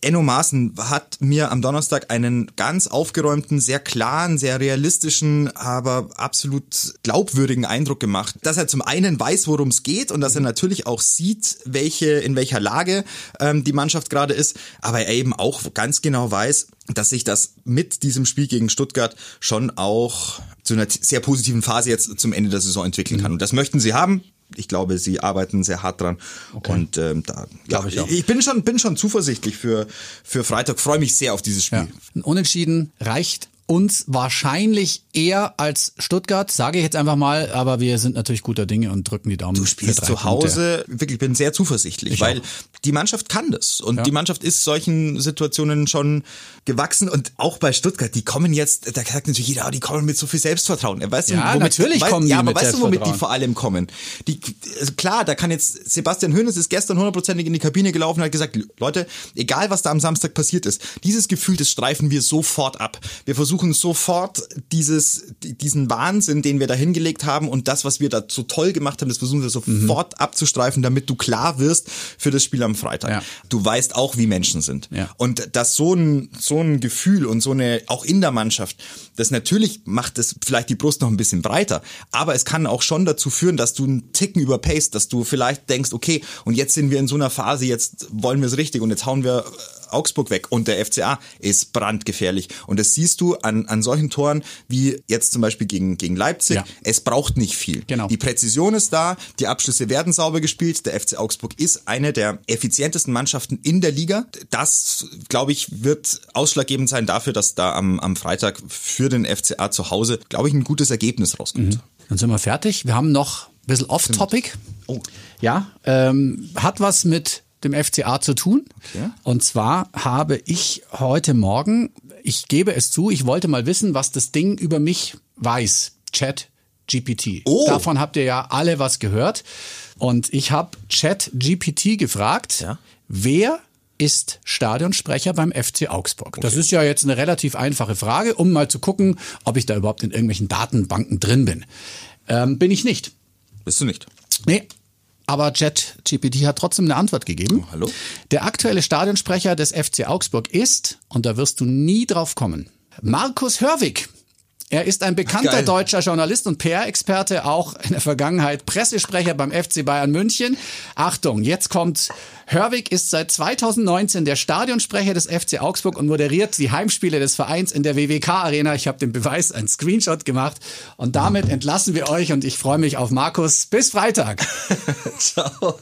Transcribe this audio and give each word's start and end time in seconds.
Enno 0.00 0.22
Maaßen 0.22 0.74
hat 0.78 1.18
mir 1.20 1.50
am 1.50 1.62
Donnerstag 1.62 2.10
einen 2.10 2.50
ganz 2.56 2.86
aufgeräumten, 2.86 3.60
sehr 3.60 3.80
klaren, 3.80 4.38
sehr 4.38 4.60
realistischen, 4.60 5.48
aber 5.56 6.10
absolut 6.16 6.94
glaubwürdigen 7.02 7.64
Eindruck 7.64 8.00
gemacht, 8.00 8.36
dass 8.42 8.56
er 8.56 8.68
zum 8.68 8.82
einen 8.82 9.18
weiß, 9.18 9.48
worum 9.48 9.68
es 9.68 9.82
geht 9.82 10.12
und 10.12 10.20
dass 10.20 10.34
er 10.34 10.40
natürlich 10.40 10.86
auch 10.86 11.00
sieht, 11.00 11.58
welche 11.64 12.10
in 12.10 12.36
welcher 12.36 12.60
Lage 12.60 13.04
ähm, 13.40 13.64
die 13.64 13.72
Mannschaft 13.72 14.10
gerade 14.10 14.34
ist, 14.34 14.56
aber 14.80 15.00
er 15.00 15.14
eben 15.14 15.32
auch 15.32 15.62
ganz 15.74 16.02
genau 16.02 16.30
weiß, 16.30 16.68
dass 16.88 17.10
sich 17.10 17.24
das 17.24 17.54
mit 17.64 18.02
diesem 18.02 18.24
Spiel 18.24 18.46
gegen 18.46 18.70
Stuttgart 18.70 19.14
schon 19.40 19.70
auch 19.76 20.40
zu 20.62 20.74
einer 20.74 20.86
sehr 20.88 21.20
positiven 21.20 21.62
Phase 21.62 21.90
jetzt 21.90 22.18
zum 22.18 22.32
Ende 22.32 22.50
der 22.50 22.60
Saison 22.60 22.84
entwickeln 22.84 23.20
kann. 23.20 23.32
Und 23.32 23.42
das 23.42 23.52
möchten 23.52 23.80
sie 23.80 23.94
haben 23.94 24.22
ich 24.56 24.68
glaube, 24.68 24.98
sie 24.98 25.20
arbeiten 25.20 25.62
sehr 25.62 25.82
hart 25.82 26.00
dran. 26.00 26.18
Okay. 26.54 26.72
Und 26.72 26.98
ähm, 26.98 27.22
da 27.24 27.46
ja, 27.68 27.84
ich, 27.86 27.96
ich, 27.96 28.26
bin 28.26 28.42
schon 28.42 28.62
bin 28.62 28.78
schon 28.78 28.96
zuversichtlich 28.96 29.56
für 29.56 29.86
für 30.24 30.44
Freitag. 30.44 30.80
Freue 30.80 30.98
mich 30.98 31.16
sehr 31.16 31.34
auf 31.34 31.42
dieses 31.42 31.64
Spiel. 31.64 31.80
Ja. 31.80 31.88
Ein 32.14 32.22
Unentschieden 32.22 32.92
reicht 33.00 33.48
uns 33.68 34.04
wahrscheinlich 34.06 35.02
eher 35.12 35.60
als 35.60 35.92
Stuttgart, 35.98 36.50
sage 36.50 36.78
ich 36.78 36.84
jetzt 36.84 36.96
einfach 36.96 37.16
mal, 37.16 37.52
aber 37.52 37.80
wir 37.80 37.98
sind 37.98 38.14
natürlich 38.14 38.42
guter 38.42 38.64
Dinge 38.64 38.90
und 38.90 39.04
drücken 39.04 39.28
die 39.28 39.36
Daumen. 39.36 39.56
Du 39.56 39.66
spielst 39.66 40.06
zu 40.06 40.24
Hause, 40.24 40.84
Punkte. 40.86 41.00
wirklich, 41.00 41.18
bin 41.18 41.34
sehr 41.34 41.52
zuversichtlich, 41.52 42.14
ich 42.14 42.20
weil 42.20 42.40
auch. 42.40 42.44
die 42.86 42.92
Mannschaft 42.92 43.28
kann 43.28 43.50
das 43.50 43.82
und 43.82 43.98
ja. 43.98 44.02
die 44.04 44.10
Mannschaft 44.10 44.42
ist 44.42 44.64
solchen 44.64 45.20
Situationen 45.20 45.86
schon 45.86 46.24
gewachsen 46.64 47.10
und 47.10 47.32
auch 47.36 47.58
bei 47.58 47.74
Stuttgart, 47.74 48.14
die 48.14 48.22
kommen 48.22 48.54
jetzt, 48.54 48.96
da 48.96 49.02
sagt 49.04 49.26
natürlich 49.26 49.48
jeder, 49.48 49.70
die 49.70 49.80
kommen 49.80 50.06
mit 50.06 50.16
so 50.16 50.26
viel 50.26 50.40
Selbstvertrauen. 50.40 51.02
Weißt 51.10 51.28
ja, 51.28 51.36
du, 51.36 51.48
womit, 51.48 51.60
natürlich 51.60 52.00
kommen 52.00 52.24
die 52.24 52.30
Ja, 52.30 52.38
aber 52.38 52.54
weißt 52.54 52.74
du, 52.74 52.80
womit 52.80 53.06
die 53.06 53.12
vor 53.12 53.30
allem 53.30 53.54
kommen? 53.54 53.88
Die, 54.28 54.40
also 54.80 54.92
klar, 54.94 55.26
da 55.26 55.34
kann 55.34 55.50
jetzt, 55.50 55.90
Sebastian 55.90 56.32
Hönes 56.32 56.56
ist 56.56 56.70
gestern 56.70 56.96
hundertprozentig 56.96 57.46
in 57.46 57.52
die 57.52 57.58
Kabine 57.58 57.92
gelaufen 57.92 58.20
und 58.20 58.24
hat 58.24 58.32
gesagt, 58.32 58.58
Leute, 58.78 59.06
egal 59.34 59.68
was 59.68 59.82
da 59.82 59.90
am 59.90 60.00
Samstag 60.00 60.32
passiert 60.32 60.64
ist, 60.64 60.80
dieses 61.04 61.28
Gefühl, 61.28 61.58
das 61.58 61.70
streifen 61.70 62.10
wir 62.10 62.22
sofort 62.22 62.80
ab. 62.80 62.98
Wir 63.26 63.34
versuchen 63.34 63.57
versuchen 63.58 63.72
sofort 63.72 64.42
dieses, 64.70 65.34
diesen 65.42 65.90
Wahnsinn, 65.90 66.42
den 66.42 66.60
wir 66.60 66.66
da 66.66 66.74
hingelegt 66.74 67.24
haben 67.24 67.48
und 67.48 67.66
das, 67.66 67.84
was 67.84 67.98
wir 67.98 68.08
da 68.08 68.22
so 68.28 68.42
toll 68.44 68.72
gemacht 68.72 69.00
haben, 69.00 69.08
das 69.08 69.18
versuchen 69.18 69.42
wir 69.42 69.50
sofort 69.50 70.12
mhm. 70.12 70.22
abzustreifen, 70.22 70.82
damit 70.82 71.10
du 71.10 71.16
klar 71.16 71.58
wirst 71.58 71.88
für 72.18 72.30
das 72.30 72.44
Spiel 72.44 72.62
am 72.62 72.74
Freitag. 72.74 73.10
Ja. 73.10 73.22
Du 73.48 73.64
weißt 73.64 73.96
auch, 73.96 74.16
wie 74.16 74.26
Menschen 74.26 74.62
sind. 74.62 74.88
Ja. 74.92 75.10
Und 75.16 75.56
dass 75.56 75.74
so 75.74 75.94
ein, 75.94 76.30
so 76.38 76.60
ein 76.60 76.80
Gefühl 76.80 77.26
und 77.26 77.40
so 77.40 77.50
eine, 77.50 77.82
auch 77.86 78.04
in 78.04 78.20
der 78.20 78.30
Mannschaft, 78.30 78.76
das 79.16 79.30
natürlich 79.30 79.80
macht 79.84 80.18
es 80.18 80.36
vielleicht 80.44 80.68
die 80.68 80.76
Brust 80.76 81.00
noch 81.00 81.08
ein 81.08 81.16
bisschen 81.16 81.42
breiter, 81.42 81.82
aber 82.12 82.34
es 82.34 82.44
kann 82.44 82.66
auch 82.66 82.82
schon 82.82 83.04
dazu 83.04 83.30
führen, 83.30 83.56
dass 83.56 83.74
du 83.74 83.84
einen 83.84 84.12
Ticken 84.12 84.40
überpaced, 84.40 84.94
dass 84.94 85.08
du 85.08 85.24
vielleicht 85.24 85.68
denkst, 85.68 85.92
okay, 85.92 86.22
und 86.44 86.54
jetzt 86.54 86.74
sind 86.74 86.90
wir 86.90 86.98
in 86.98 87.08
so 87.08 87.16
einer 87.16 87.30
Phase, 87.30 87.64
jetzt 87.64 88.06
wollen 88.12 88.40
wir 88.40 88.46
es 88.46 88.56
richtig 88.56 88.82
und 88.82 88.90
jetzt 88.90 89.06
hauen 89.06 89.24
wir 89.24 89.44
Augsburg 89.90 90.30
weg 90.30 90.46
und 90.50 90.68
der 90.68 90.84
FCA 90.84 91.18
ist 91.38 91.72
brandgefährlich. 91.72 92.48
Und 92.66 92.78
das 92.78 92.94
siehst 92.94 93.20
du 93.20 93.36
an, 93.36 93.66
an 93.66 93.82
solchen 93.82 94.10
Toren 94.10 94.42
wie 94.68 95.02
jetzt 95.06 95.32
zum 95.32 95.42
Beispiel 95.42 95.66
gegen, 95.66 95.98
gegen 95.98 96.16
Leipzig. 96.16 96.56
Ja. 96.56 96.64
Es 96.82 97.00
braucht 97.00 97.36
nicht 97.36 97.56
viel. 97.56 97.82
Genau. 97.86 98.08
Die 98.08 98.16
Präzision 98.16 98.74
ist 98.74 98.92
da, 98.92 99.16
die 99.38 99.46
Abschlüsse 99.46 99.88
werden 99.88 100.12
sauber 100.12 100.40
gespielt. 100.40 100.86
Der 100.86 100.98
FC 100.98 101.18
Augsburg 101.18 101.58
ist 101.58 101.88
eine 101.88 102.12
der 102.12 102.38
effizientesten 102.46 103.12
Mannschaften 103.12 103.58
in 103.62 103.80
der 103.80 103.92
Liga. 103.92 104.26
Das, 104.50 105.06
glaube 105.28 105.52
ich, 105.52 105.82
wird 105.82 106.20
ausschlaggebend 106.34 106.88
sein 106.88 107.06
dafür, 107.06 107.32
dass 107.32 107.54
da 107.54 107.74
am, 107.74 108.00
am 108.00 108.16
Freitag 108.16 108.60
für 108.68 109.08
den 109.08 109.24
FCA 109.24 109.70
zu 109.70 109.90
Hause, 109.90 110.18
glaube 110.28 110.48
ich, 110.48 110.54
ein 110.54 110.64
gutes 110.64 110.90
Ergebnis 110.90 111.38
rauskommt. 111.38 111.74
Mhm. 111.74 111.80
Dann 112.08 112.18
sind 112.18 112.30
wir 112.30 112.38
fertig. 112.38 112.86
Wir 112.86 112.94
haben 112.94 113.12
noch 113.12 113.48
ein 113.48 113.66
bisschen 113.66 113.86
off-topic. 113.86 114.52
Oh. 114.86 115.00
Ja, 115.40 115.70
ähm, 115.84 116.50
hat 116.56 116.80
was 116.80 117.04
mit 117.04 117.42
dem 117.64 117.72
FCA 117.72 118.20
zu 118.20 118.34
tun. 118.34 118.64
Okay. 118.94 119.10
Und 119.22 119.42
zwar 119.42 119.90
habe 119.92 120.40
ich 120.44 120.82
heute 120.92 121.34
Morgen, 121.34 121.90
ich 122.22 122.48
gebe 122.48 122.74
es 122.74 122.90
zu, 122.90 123.10
ich 123.10 123.26
wollte 123.26 123.48
mal 123.48 123.66
wissen, 123.66 123.94
was 123.94 124.12
das 124.12 124.32
Ding 124.32 124.58
über 124.58 124.78
mich 124.78 125.16
weiß. 125.36 125.92
Chat 126.12 126.48
GPT. 126.86 127.42
Oh. 127.44 127.66
Davon 127.66 127.98
habt 128.00 128.16
ihr 128.16 128.24
ja 128.24 128.46
alle 128.50 128.78
was 128.78 128.98
gehört. 128.98 129.44
Und 129.98 130.32
ich 130.32 130.50
habe 130.50 130.70
Chat 130.88 131.30
GPT 131.34 131.98
gefragt, 131.98 132.60
ja. 132.60 132.78
wer 133.08 133.60
ist 133.98 134.40
Stadionsprecher 134.44 135.32
beim 135.32 135.52
FC 135.52 135.90
Augsburg? 135.90 136.28
Okay. 136.28 136.40
Das 136.40 136.54
ist 136.54 136.70
ja 136.70 136.82
jetzt 136.82 137.04
eine 137.04 137.16
relativ 137.16 137.56
einfache 137.56 137.96
Frage, 137.96 138.34
um 138.34 138.52
mal 138.52 138.68
zu 138.68 138.78
gucken, 138.78 139.18
ob 139.44 139.56
ich 139.56 139.66
da 139.66 139.76
überhaupt 139.76 140.02
in 140.02 140.12
irgendwelchen 140.12 140.48
Datenbanken 140.48 141.20
drin 141.20 141.44
bin. 141.44 141.66
Ähm, 142.28 142.58
bin 142.58 142.70
ich 142.70 142.84
nicht. 142.84 143.12
Bist 143.64 143.80
du 143.80 143.84
nicht? 143.84 144.06
Nee, 144.46 144.68
aber 145.28 145.52
JetGPT 145.52 146.46
hat 146.46 146.56
trotzdem 146.58 146.86
eine 146.86 146.96
Antwort 146.96 147.26
gegeben. 147.26 147.64
Oh, 147.64 147.70
hallo? 147.70 147.90
Der 148.30 148.44
aktuelle 148.44 148.82
Stadionsprecher 148.82 149.54
des 149.54 149.72
FC 149.72 150.08
Augsburg 150.08 150.52
ist, 150.52 150.98
und 151.08 151.26
da 151.26 151.36
wirst 151.36 151.60
du 151.60 151.66
nie 151.66 152.06
drauf 152.06 152.34
kommen, 152.34 152.70
Markus 153.02 153.60
Hörwig. 153.60 154.08
Er 154.70 154.84
ist 154.84 155.02
ein 155.02 155.14
bekannter 155.14 155.50
Geil. 155.50 155.64
deutscher 155.64 156.00
Journalist 156.00 156.46
und 156.46 156.58
PR-Experte, 156.58 157.46
auch 157.46 157.74
in 157.74 157.90
der 157.90 158.02
Vergangenheit 158.02 158.66
Pressesprecher 158.66 159.32
beim 159.32 159.50
FC 159.50 159.84
Bayern 159.84 160.10
München. 160.10 160.58
Achtung, 160.94 161.42
jetzt 161.42 161.70
kommt 161.70 162.10
Hörwig 162.46 162.92
ist 162.92 163.10
seit 163.10 163.30
2019 163.30 164.24
der 164.24 164.36
Stadionsprecher 164.36 165.12
des 165.12 165.26
FC 165.26 165.60
Augsburg 165.60 165.98
und 165.98 166.06
moderiert 166.06 166.56
die 166.56 166.70
Heimspiele 166.70 167.18
des 167.18 167.34
Vereins 167.34 167.72
in 167.72 167.82
der 167.82 167.94
WWK 167.94 168.28
Arena. 168.28 168.74
Ich 168.74 168.88
habe 168.88 168.98
den 168.98 169.12
Beweis, 169.12 169.52
einen 169.52 169.68
Screenshot 169.68 170.24
gemacht 170.24 170.56
und 170.96 171.14
damit 171.14 171.48
entlassen 171.48 171.94
wir 171.94 172.08
euch 172.08 172.32
und 172.32 172.44
ich 172.44 172.56
freue 172.58 172.78
mich 172.78 172.96
auf 172.96 173.10
Markus. 173.10 173.66
Bis 173.66 173.90
Freitag. 173.90 174.46
Ciao. 175.18 175.78